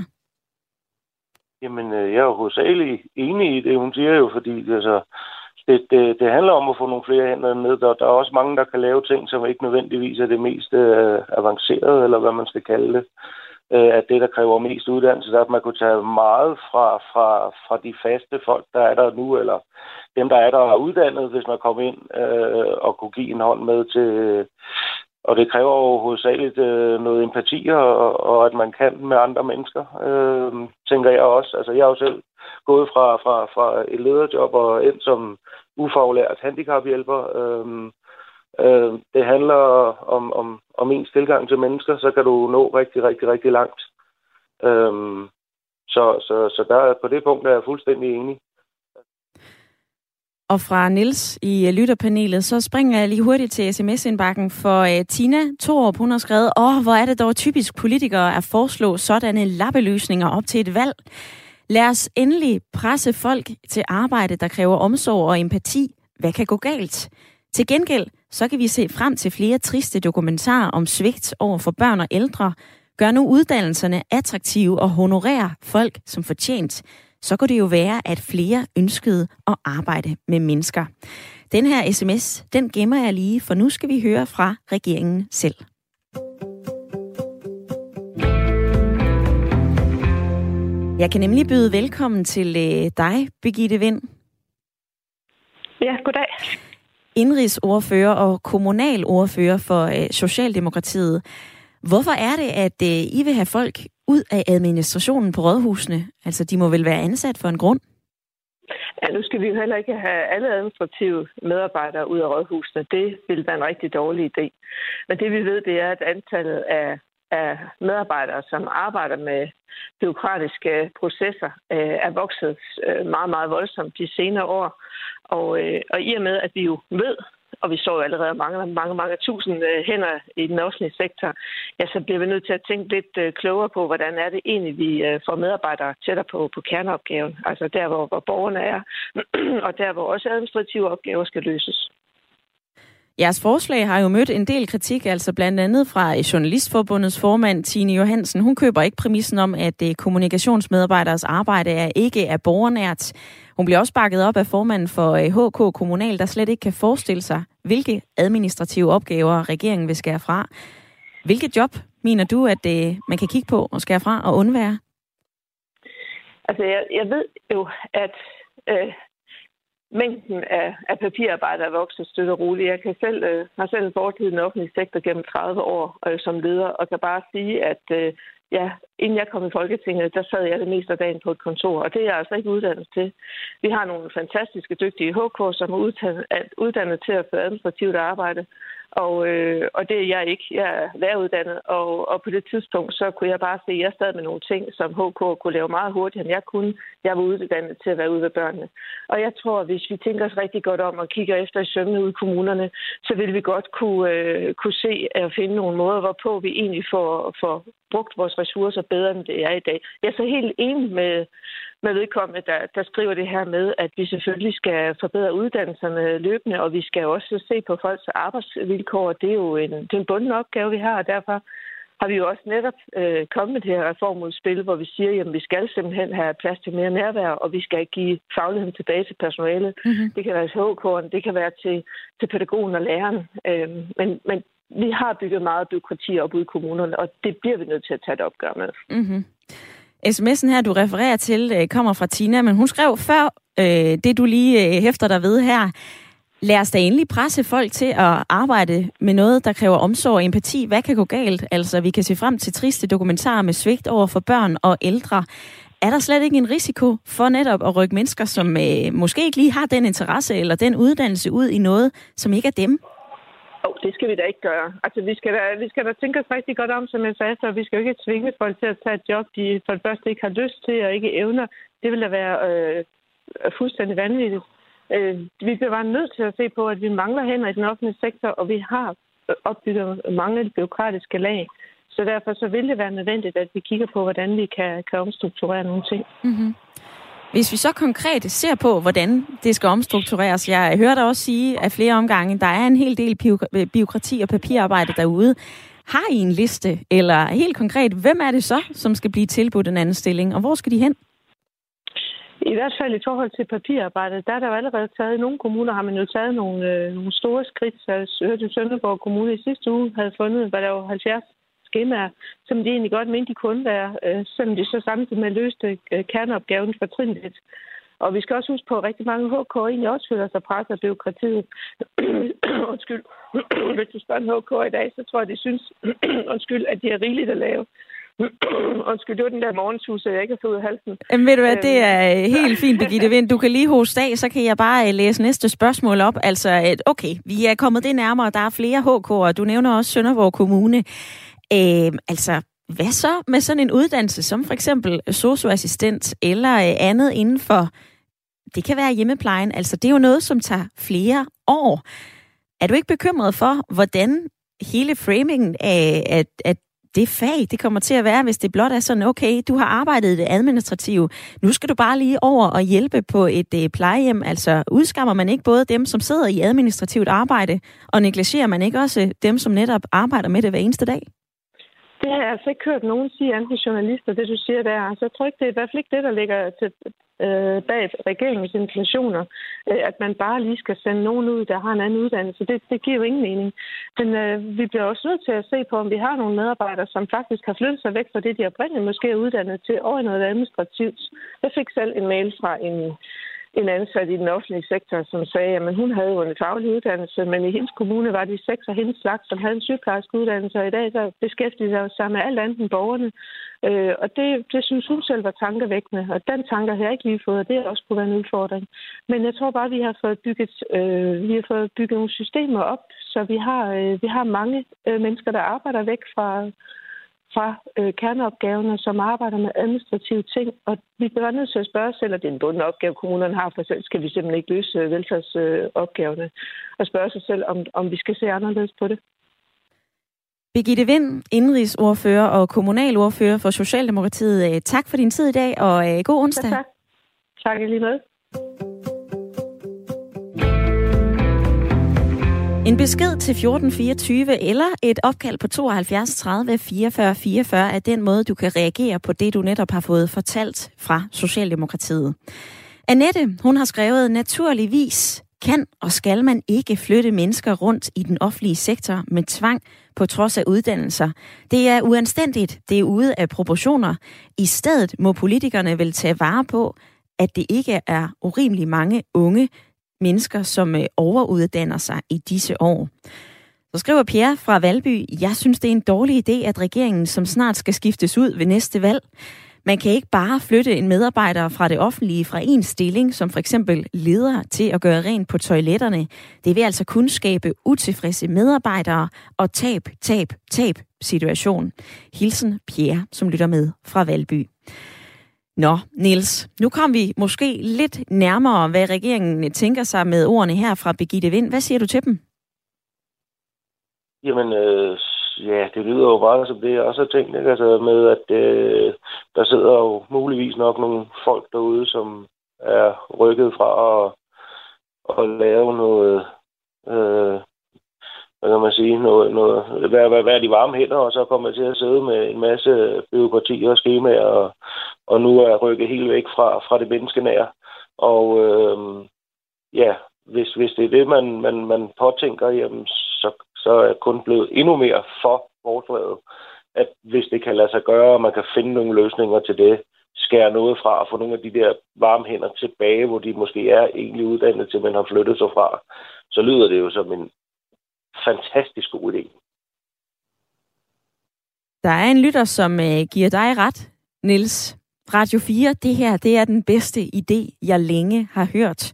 [1.61, 5.01] Jamen, øh, jeg er jo hovedsageligt enig i det, hun siger jo, fordi altså,
[5.67, 7.77] det, det, det handler om at få nogle flere hænder ned.
[7.77, 10.73] Der, der er også mange, der kan lave ting, som ikke nødvendigvis er det mest
[10.73, 14.87] øh, avancerede, eller hvad man skal kalde det øh, at øh, det, der kræver mest
[14.87, 18.95] uddannelse, er, at man kunne tage meget fra, fra, fra de faste folk, der er
[18.95, 19.59] der nu, eller
[20.15, 23.41] dem, der er der er uddannet, hvis man kommer ind øh, og kunne give en
[23.41, 24.01] hånd med til...
[24.01, 24.45] Øh,
[25.23, 29.43] og det kræver jo hovedsageligt øh, noget empati, og, og at man kan med andre
[29.43, 31.57] mennesker, øh, tænker jeg også.
[31.57, 32.21] Altså, jeg har jo selv
[32.65, 35.37] gået fra, fra, fra et lederjob og ind som
[35.77, 37.37] ufaglært handicaphjælper.
[37.37, 37.91] Øh,
[38.59, 39.61] Øh, det handler
[40.15, 43.81] om, om, om ens tilgang til mennesker, så kan du nå rigtig, rigtig, rigtig langt.
[44.63, 44.93] Øh,
[45.87, 48.37] så, så, så der, på det punkt er jeg fuldstændig enig.
[50.49, 55.05] Og fra Nils i øh, lytterpanelet, så springer jeg lige hurtigt til sms-indbakken, for uh,
[55.09, 59.45] Tina Torup, hun har skrevet, åh, hvor er det dog typisk politikere at foreslå sådanne
[59.45, 60.93] lappeløsninger op til et valg.
[61.69, 65.95] Lad os endelig presse folk til arbejde, der kræver omsorg og empati.
[66.19, 67.09] Hvad kan gå galt?
[67.55, 71.71] Til gengæld så kan vi se frem til flere triste dokumentarer om svigt over for
[71.71, 72.53] børn og ældre.
[72.97, 76.83] Gør nu uddannelserne attraktive og honorerer folk som fortjent.
[77.21, 80.85] Så kunne det jo være, at flere ønskede at arbejde med mennesker.
[81.51, 85.55] Den her sms, den gemmer jeg lige, for nu skal vi høre fra regeringen selv.
[90.99, 94.01] Jeg kan nemlig byde velkommen til øh, dig, Birgitte Vind.
[95.81, 96.25] Ja, goddag
[97.15, 101.17] indrigsordfører og kommunalordfører for øh, Socialdemokratiet.
[101.89, 103.75] Hvorfor er det, at øh, I vil have folk
[104.07, 105.99] ud af administrationen på rådhusene?
[106.25, 107.79] Altså, de må vel være ansat for en grund?
[109.01, 112.85] Ja, nu skal vi jo heller ikke have alle administrative medarbejdere ud af rådhusene.
[112.91, 114.45] Det vil være en rigtig dårlig idé.
[115.07, 116.99] Men det vi ved, det er, at antallet af,
[117.31, 119.47] af medarbejdere, som arbejder med
[120.01, 122.57] byråkratiske processer, øh, er vokset
[122.87, 124.83] øh, meget, meget voldsomt de senere år.
[125.23, 127.17] Og, øh, og i og med, at vi jo ved,
[127.61, 131.33] og vi så jo allerede mange, mange, mange tusind øh, hænder i den offentlige sektor,
[131.79, 134.41] ja, så bliver vi nødt til at tænke lidt øh, klogere på, hvordan er det
[134.45, 137.37] egentlig, vi øh, får medarbejdere tættere på, på kerneopgaven.
[137.45, 138.81] Altså der, hvor, hvor borgerne er,
[139.67, 141.89] og der, hvor også administrative opgaver skal løses.
[143.19, 147.93] Jeres forslag har jo mødt en del kritik, altså blandt andet fra Journalistforbundets formand Tine
[147.93, 148.41] Johansen.
[148.41, 153.13] Hun køber ikke præmissen om, at øh, kommunikationsmedarbejderes arbejde er ikke er borgernært.
[153.57, 156.73] Hun bliver også bakket op af formanden for øh, HK Kommunal, der slet ikke kan
[156.73, 160.47] forestille sig, hvilke administrative opgaver regeringen vil skære fra.
[161.25, 164.79] Hvilket job mener du, at øh, man kan kigge på og skære fra og undvære?
[166.49, 168.15] Altså, jeg, jeg ved jo, at
[168.69, 168.93] øh,
[169.91, 172.69] mængden af, af papirarbejde er vokset støtte og roligt.
[172.69, 176.19] Jeg kan selv, øh, har selv fortid i den offentlige sektor gennem 30 år øh,
[176.19, 178.13] som leder, og kan bare sige, at øh,
[178.51, 181.43] ja, inden jeg kom i Folketinget, der sad jeg det meste af dagen på et
[181.47, 183.13] kontor, og det er jeg altså ikke uddannet til.
[183.61, 186.25] Vi har nogle fantastiske, dygtige HK, som er uddannet,
[186.57, 188.45] uddannet til at føre administrativt arbejde,
[189.03, 190.45] og, øh, og det er jeg ikke.
[190.51, 193.93] Jeg er læreruddannet, og, og på det tidspunkt, så kunne jeg bare se, at jeg
[193.99, 196.73] sad med nogle ting, som HK kunne lave meget hurtigere, end jeg kunne.
[197.03, 198.67] Jeg var uddannet til at være ude ved børnene.
[199.09, 201.71] Og jeg tror, at hvis vi tænker os rigtig godt om og kigger efter i
[201.73, 202.69] sømmene ude i kommunerne,
[203.03, 206.85] så vil vi godt kunne, øh, kunne se og finde nogle måder, hvorpå vi egentlig
[206.91, 207.65] får, får
[207.95, 209.79] brugt vores ressourcer bedre, end det er i dag.
[210.01, 211.25] Jeg er så helt enig med,
[211.83, 216.61] med vedkommende, der, der skriver det her med, at vi selvfølgelig skal forbedre uddannelserne løbende,
[216.63, 219.13] og vi skal også se på folks arbejdsvilkår.
[219.13, 221.37] Det er jo en, det er en bunden opgave, vi har, og derfor
[222.01, 225.33] har vi jo også netop øh, kommet med det her reformudspil, hvor vi siger, at
[225.33, 229.15] vi skal simpelthen have plads til mere nærvær, og vi skal give fagligheden tilbage til
[229.25, 229.73] personalet.
[229.85, 230.11] Mm-hmm.
[230.15, 231.83] Det kan være til HK'en, det kan være til,
[232.19, 233.19] til pædagogen og læreren.
[233.49, 233.69] Øh,
[233.99, 237.65] men, men vi har bygget meget byråkrati op ude i kommunerne, og det bliver vi
[237.65, 238.69] nødt til at tage et opgør med.
[238.97, 239.25] Mm-hmm.
[240.07, 243.23] SMS'en her, du refererer til, øh, kommer fra Tina, men hun skrev før
[243.59, 245.71] øh, det, du lige øh, hæfter dig ved her.
[246.41, 250.25] Lad os da endelig presse folk til at arbejde med noget, der kræver omsorg og
[250.25, 250.65] empati.
[250.65, 251.45] Hvad kan gå galt?
[251.51, 255.23] Altså, vi kan se frem til triste dokumentarer med svigt over for børn og ældre.
[255.81, 259.37] Er der slet ikke en risiko for netop at rykke mennesker, som øh, måske ikke
[259.37, 262.79] lige har den interesse eller den uddannelse ud i noget, som ikke er dem?
[263.65, 264.67] Jo, det skal vi da ikke gøre.
[264.83, 267.35] Altså, vi skal da, vi skal da tænke os rigtig godt om, som jeg sagde,
[267.41, 269.81] så vi skal jo ikke tvinge folk til at tage et job, de for det
[269.85, 271.47] første ikke har lyst til og ikke evner.
[271.83, 272.83] Det vil da være øh,
[273.57, 274.43] fuldstændig vanvittigt.
[274.95, 277.63] Øh, vi bliver bare nødt til at se på, at vi mangler hænder i den
[277.63, 278.89] offentlige sektor, og vi har
[279.29, 281.47] øh, opbygget mange byråkratiske lag.
[281.89, 284.99] Så derfor så vil det være nødvendigt, at vi kigger på, hvordan vi kan, kan
[284.99, 286.05] omstrukturere nogle ting.
[286.23, 286.55] Mm-hmm.
[287.31, 291.63] Hvis vi så konkret ser på, hvordan det skal omstruktureres, jeg hører dig også sige
[291.63, 293.15] af flere omgange, der er en hel del
[293.73, 295.35] byråkrati øh, og papirarbejde derude.
[295.87, 299.67] Har I en liste, eller helt konkret, hvem er det så, som skal blive tilbudt
[299.67, 300.95] en anden stilling, og hvor skal de hen?
[302.41, 305.37] I hvert fald i forhold til papirarbejdet, der er der jo allerede taget, i nogle
[305.37, 307.75] kommuner har man jo taget nogle, øh, nogle store skridt.
[307.77, 311.23] Så jeg hørte Sønderborg Kommune i sidste uge havde fundet, hvad der var 70
[311.75, 312.09] skemaer,
[312.47, 315.77] som de egentlig godt mente, de kunne være, øh, selvom de så samtidig med løste
[315.93, 317.37] øh, kerneopgaven for trinligt.
[317.99, 320.73] Og vi skal også huske på, at rigtig mange HK egentlig også føler sig presset
[320.73, 321.45] af byråkratiet.
[322.73, 323.03] undskyld.
[323.77, 325.63] Hvis du spørger en HK i dag, så tror jeg, de synes,
[326.33, 327.65] undskyld, at de er rigeligt at lave.
[328.91, 330.97] Undskyld, det var den der morgensus, jeg ikke har fået ud af halsen.
[331.11, 332.33] Jamen ved du hvad, det er øhm.
[332.37, 333.29] helt fint, Birgitte Vind.
[333.29, 336.17] Du kan lige hoste af, så kan jeg bare øh, læse næste spørgsmål op.
[336.23, 339.31] Altså, okay, vi er kommet det nærmere, der er flere HK'er.
[339.31, 340.83] Du nævner også Sønderborg Kommune.
[341.53, 342.41] Øh, altså,
[342.73, 347.69] hvad så med sådan en uddannelse som for eksempel socioassistent eller øh, andet inden for,
[348.55, 351.81] det kan være hjemmeplejen, altså det er jo noget, som tager flere år.
[352.61, 354.27] Er du ikke bekymret for, hvordan
[354.61, 356.57] hele framingen af, at, at
[356.95, 359.65] det fag, det kommer til at være, hvis det blot er sådan, okay, du har
[359.65, 361.09] arbejdet i det administrative,
[361.41, 364.23] nu skal du bare lige over og hjælpe på et øh, plejehjem.
[364.23, 368.79] Altså udskammer man ikke både dem, som sidder i administrativt arbejde, og negligerer man ikke
[368.79, 371.01] også dem, som netop arbejder med det hver eneste dag?
[372.05, 374.79] Det har jeg altså ikke hørt nogen sige, andre journalister, det du siger der.
[374.89, 376.69] Altså, jeg tror ikke, det er i hvert fald ikke det, der ligger til,
[377.25, 379.23] øh, bag regeringens intentioner,
[379.69, 382.45] øh, at man bare lige skal sende nogen ud, der har en anden uddannelse.
[382.45, 383.53] Det, det giver jo ingen mening.
[383.97, 386.87] Men øh, vi bliver også nødt til at se på, om vi har nogle medarbejdere,
[386.87, 389.99] som faktisk har flyttet sig væk fra det, de oprindeligt måske er uddannet til, over
[389.99, 390.99] i noget administrativt.
[391.43, 392.77] Jeg fik selv en mail fra en
[393.55, 397.25] en ansat i den offentlige sektor, som sagde, at hun havde jo en faglig uddannelse,
[397.25, 400.59] men i hendes kommune var de seks af hendes slags, som havde en sygeplejersk uddannelse,
[400.59, 403.11] og i dag så beskæftigede sig med alt andet end borgerne.
[403.67, 407.09] Øh, og det, det synes hun selv var tankevækkende, og den tanke har jeg ikke
[407.09, 408.65] lige fået, og det er også kunne være en udfordring.
[409.09, 412.17] Men jeg tror bare, at vi har fået bygget, øh, vi har fået bygget nogle
[412.19, 412.83] systemer op,
[413.13, 416.51] så vi har, øh, vi har mange øh, mennesker, der arbejder væk fra,
[417.35, 417.47] fra
[417.79, 420.47] øh, kerneopgaverne, som arbejder med administrative ting.
[420.65, 422.93] Og vi bliver nødt til at spørge os selv, at det er en bunden opgave,
[423.01, 426.27] kommunerne har for selv, skal vi simpelthen ikke løse øh, velfærdsopgaverne,
[426.79, 428.99] og spørge sig selv, om, om vi skal se anderledes på det.
[430.53, 434.39] Birgitte Vind, indrigsordfører og kommunalordfører for Socialdemokratiet.
[434.47, 436.49] Øh, tak for din tid i dag, og øh, god onsdag.
[436.49, 436.65] Ja, tak.
[437.43, 437.99] Tak lige med.
[442.65, 448.23] En besked til 1424 eller et opkald på 72 30 44 44 er den måde,
[448.23, 452.15] du kan reagere på det, du netop har fået fortalt fra Socialdemokratiet.
[452.87, 458.17] Annette, hun har skrevet, naturligvis kan og skal man ikke flytte mennesker rundt i den
[458.21, 459.61] offentlige sektor med tvang
[459.95, 461.09] på trods af uddannelser.
[461.51, 463.95] Det er uanstændigt, det er ude af proportioner.
[464.37, 466.75] I stedet må politikerne vel tage vare på,
[467.19, 469.49] at det ikke er urimelig mange unge,
[470.01, 472.89] mennesker, som øh, overuddanner sig i disse år.
[473.73, 477.25] Så skriver Pierre fra Valby, jeg synes, det er en dårlig idé, at regeringen, som
[477.25, 479.01] snart skal skiftes ud ved næste valg,
[479.65, 483.39] man kan ikke bare flytte en medarbejder fra det offentlige fra en stilling, som for
[483.39, 486.07] eksempel leder til at gøre rent på toiletterne.
[486.43, 491.71] Det vil altså kun skabe utilfredse medarbejdere og tab, tab, tab situation.
[492.13, 494.49] Hilsen Pierre, som lytter med fra Valby.
[495.57, 500.75] Nå, Niels, nu kom vi måske lidt nærmere, hvad regeringen tænker sig med ordene her
[500.75, 501.49] fra Birgitte Vind.
[501.49, 502.19] Hvad siger du til dem?
[504.23, 504.97] Jamen, øh,
[505.39, 507.49] ja, det lyder jo bare som det, jeg også har tænkt, ikke?
[507.49, 508.93] Altså med, at øh,
[509.35, 512.27] der sidder jo muligvis nok nogle folk derude, som
[512.59, 514.13] er rykket fra at,
[515.17, 516.25] at lave noget,
[516.87, 517.39] øh,
[518.39, 521.51] hvad kan man sige, noget, noget, være, være, være de varme hænder, og så kommer
[521.51, 524.51] til at sidde med en masse byråkrati og skemaer, og,
[525.07, 527.47] og nu er jeg rykket helt væk fra, fra det menneskenære.
[527.97, 529.05] Og øh,
[529.73, 529.93] ja,
[530.25, 534.23] hvis, hvis det er det, man, man, man påtænker, jamen, så, så er jeg kun
[534.23, 536.17] blevet endnu mere for forslaget.
[536.75, 539.81] At hvis det kan lade sig gøre, og man kan finde nogle løsninger til det,
[540.15, 543.69] skære noget fra og få nogle af de der varme hænder tilbage, hvor de måske
[543.69, 545.81] er egentlig uddannet til, men har flyttet sig fra,
[546.31, 547.31] så lyder det jo som en
[548.25, 549.23] fantastisk god idé.
[551.83, 553.91] Der er en lytter, som øh, giver dig ret,
[554.23, 554.84] Nils.
[555.13, 558.93] Radio 4, det her, det er den bedste idé, jeg længe har hørt.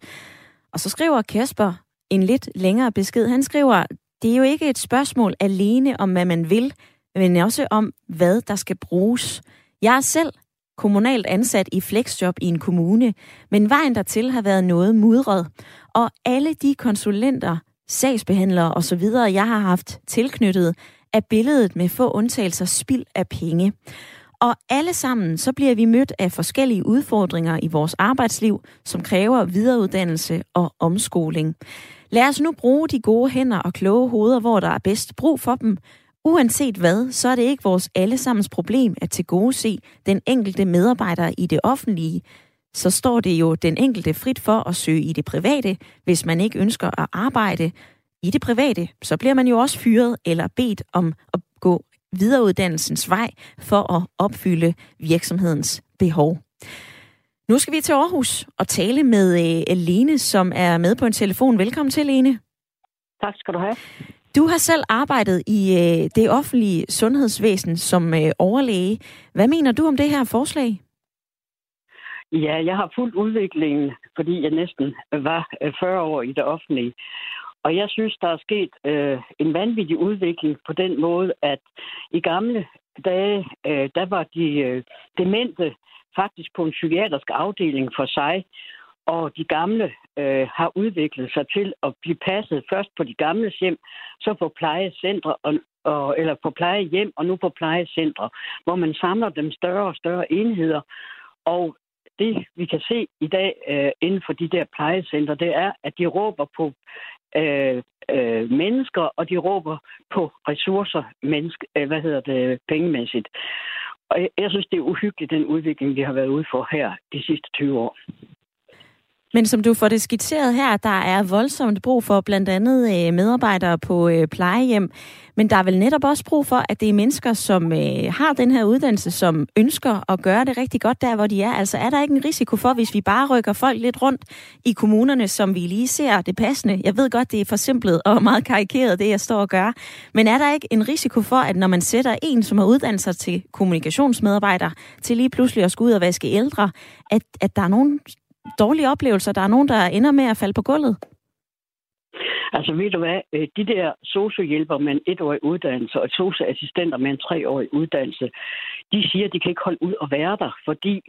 [0.74, 1.74] Og så skriver Kasper
[2.10, 3.28] en lidt længere besked.
[3.28, 3.86] Han skriver,
[4.22, 6.74] det er jo ikke et spørgsmål alene om, hvad man vil,
[7.16, 9.42] men også om, hvad der skal bruges.
[9.82, 10.34] Jeg er selv
[10.78, 13.14] kommunalt ansat i flexjob i en kommune,
[13.52, 15.48] men vejen dertil har været noget mudret.
[15.96, 17.58] Og alle de konsulenter,
[17.90, 20.76] sagsbehandlere osv., jeg har haft tilknyttet,
[21.14, 23.74] er billedet med få undtagelser spild af penge.
[24.42, 29.46] Og alle sammen, så bliver vi mødt af forskellige udfordringer i vores arbejdsliv, som kræver
[29.46, 31.56] videreuddannelse og omskoling.
[32.10, 35.40] Lad os nu bruge de gode hænder og kloge hoveder, hvor der er bedst brug
[35.40, 35.78] for dem.
[36.26, 41.48] Uanset hvad, så er det ikke vores allesammens problem at tilgodese den enkelte medarbejder i
[41.48, 42.22] det offentlige.
[42.74, 46.42] Så står det jo den enkelte frit for at søge i det private, hvis man
[46.42, 47.72] ikke ønsker at arbejde
[48.24, 48.88] i det private.
[49.04, 51.84] Så bliver man jo også fyret eller bedt om at gå
[52.20, 56.38] videreuddannelsens vej for at opfylde virksomhedens behov.
[57.50, 61.12] Nu skal vi til Aarhus og tale med øh, Lene, som er med på en
[61.12, 61.58] telefon.
[61.58, 62.40] Velkommen til, Lene.
[63.22, 63.76] Tak skal du have.
[64.36, 69.00] Du har selv arbejdet i øh, det offentlige sundhedsvæsen som øh, overlæge.
[69.34, 70.70] Hvad mener du om det her forslag?
[72.32, 75.50] Ja, jeg har fuldt udviklingen, fordi jeg næsten var
[75.80, 76.94] 40 år i det offentlige.
[77.64, 81.60] Og jeg synes, der er sket øh, en vanvittig udvikling på den måde, at
[82.12, 82.68] i gamle
[83.06, 84.84] dage, øh, der var de øh,
[85.18, 85.76] demente
[86.16, 88.46] faktisk på en psykiatrisk afdeling for sig,
[89.06, 93.52] og de gamle øh, har udviklet sig til at blive passet først på de gamle
[93.60, 93.78] hjem,
[94.22, 95.54] så på plejecentre og,
[95.84, 98.30] og, eller på plejehjem og nu på plejecentre,
[98.64, 100.82] hvor man samler dem større og større enheder.
[101.46, 101.76] Og
[102.22, 105.94] det, vi kan se i dag øh, inden for de der plejecentre, det er, at
[106.00, 106.66] de råber på
[107.36, 107.84] øh,
[108.16, 109.78] øh, mennesker, og de råber
[110.14, 113.28] på ressourcer, menneske, øh, hvad hedder det, pengemæssigt.
[114.10, 116.88] Og jeg, jeg synes, det er uhyggeligt, den udvikling, vi har været ude for her
[117.14, 117.98] de sidste 20 år.
[119.34, 123.14] Men som du får det skitseret her, der er voldsomt brug for blandt andet øh,
[123.14, 124.92] medarbejdere på øh, plejehjem.
[125.36, 128.34] Men der er vel netop også brug for, at det er mennesker, som øh, har
[128.38, 131.52] den her uddannelse, som ønsker at gøre det rigtig godt der, hvor de er.
[131.52, 134.26] Altså er der ikke en risiko for, hvis vi bare rykker folk lidt rundt
[134.66, 136.82] i kommunerne, som vi lige ser det passende?
[136.84, 139.74] Jeg ved godt, det er forsimplet og meget karikeret, det jeg står og gør.
[140.14, 143.02] Men er der ikke en risiko for, at når man sætter en, som har uddannet
[143.02, 144.70] sig til kommunikationsmedarbejder,
[145.02, 146.72] til lige pludselig at skulle ud og vaske ældre,
[147.12, 148.00] at, at der er nogen,
[148.60, 149.32] dårlige oplevelser.
[149.32, 150.98] Der er nogen, der ender med at falde på gulvet.
[152.54, 157.12] Altså ved du hvad, øh, de der sociohjælper med en etårig uddannelse og socioassistenter med
[157.12, 158.30] en treårig uddannelse,
[158.92, 161.02] de siger, at de kan ikke holde ud og være der, fordi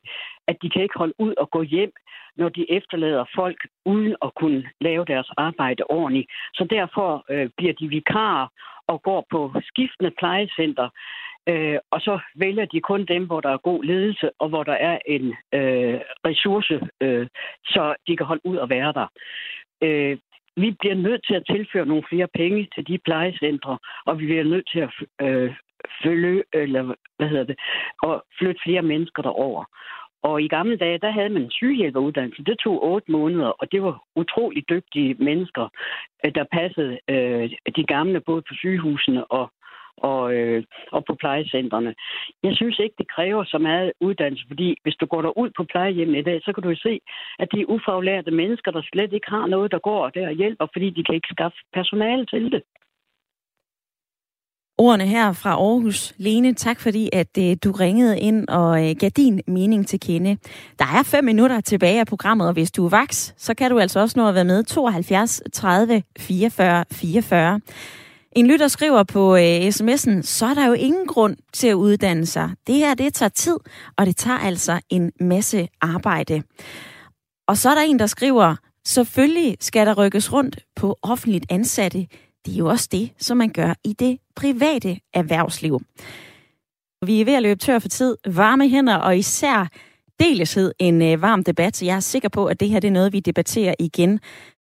[0.48, 1.92] at de kan ikke holde ud og gå hjem,
[2.36, 6.30] når de efterlader folk uden at kunne lave deres arbejde ordentligt.
[6.54, 8.46] Så derfor øh, bliver de vikarer
[8.86, 10.88] og går på skiftende plejecenter,
[11.48, 14.72] Øh, og så vælger de kun dem, hvor der er god ledelse, og hvor der
[14.72, 17.26] er en øh, ressource, øh,
[17.64, 19.06] så de kan holde ud og være der.
[19.82, 20.18] Øh,
[20.56, 24.44] vi bliver nødt til at tilføre nogle flere penge til de plejecentre, og vi bliver
[24.44, 24.90] nødt til at
[25.26, 25.54] øh,
[26.02, 27.58] følge, eller hvad hedder det,
[28.02, 29.64] og flytte flere mennesker derover.
[30.22, 32.44] Og i gamle dage, der havde man en sygehjælperuddannelse.
[32.44, 35.68] Det tog otte måneder, og det var utrolig dygtige mennesker,
[36.24, 39.52] øh, der passede øh, de gamle både på sygehusene og
[40.10, 41.94] og, øh, og på plejecentrene.
[42.42, 46.18] Jeg synes ikke, det kræver så meget uddannelse, fordi hvis du går ud på plejehjemmet
[46.18, 47.00] i dag, så kan du se,
[47.38, 50.66] at det er ufaglærte mennesker, der slet ikke har noget, der går der og hjælper,
[50.72, 52.62] fordi de kan ikke skaffe personale til det.
[54.78, 56.14] Ordene her fra Aarhus.
[56.18, 60.36] Lene, tak fordi, at øh, du ringede ind og øh, gav din mening til kende.
[60.78, 63.78] Der er fem minutter tilbage af programmet, og hvis du er vaks, så kan du
[63.78, 67.60] altså også nå at være med 72 30 44 44.
[68.36, 72.26] En lytter skriver på øh, sms'en, så er der jo ingen grund til at uddanne
[72.26, 72.50] sig.
[72.66, 73.56] Det her, det tager tid,
[73.96, 76.42] og det tager altså en masse arbejde.
[77.48, 78.56] Og så er der en, der skriver,
[78.86, 82.06] selvfølgelig skal der rykkes rundt på offentligt ansatte.
[82.46, 85.80] Det er jo også det, som man gør i det private erhvervsliv.
[87.06, 89.68] Vi er ved at løbe tør for tid, varme hænder og især
[90.20, 91.76] deleshed en øh, varm debat.
[91.76, 94.20] Så jeg er sikker på, at det her det er noget, vi debatterer igen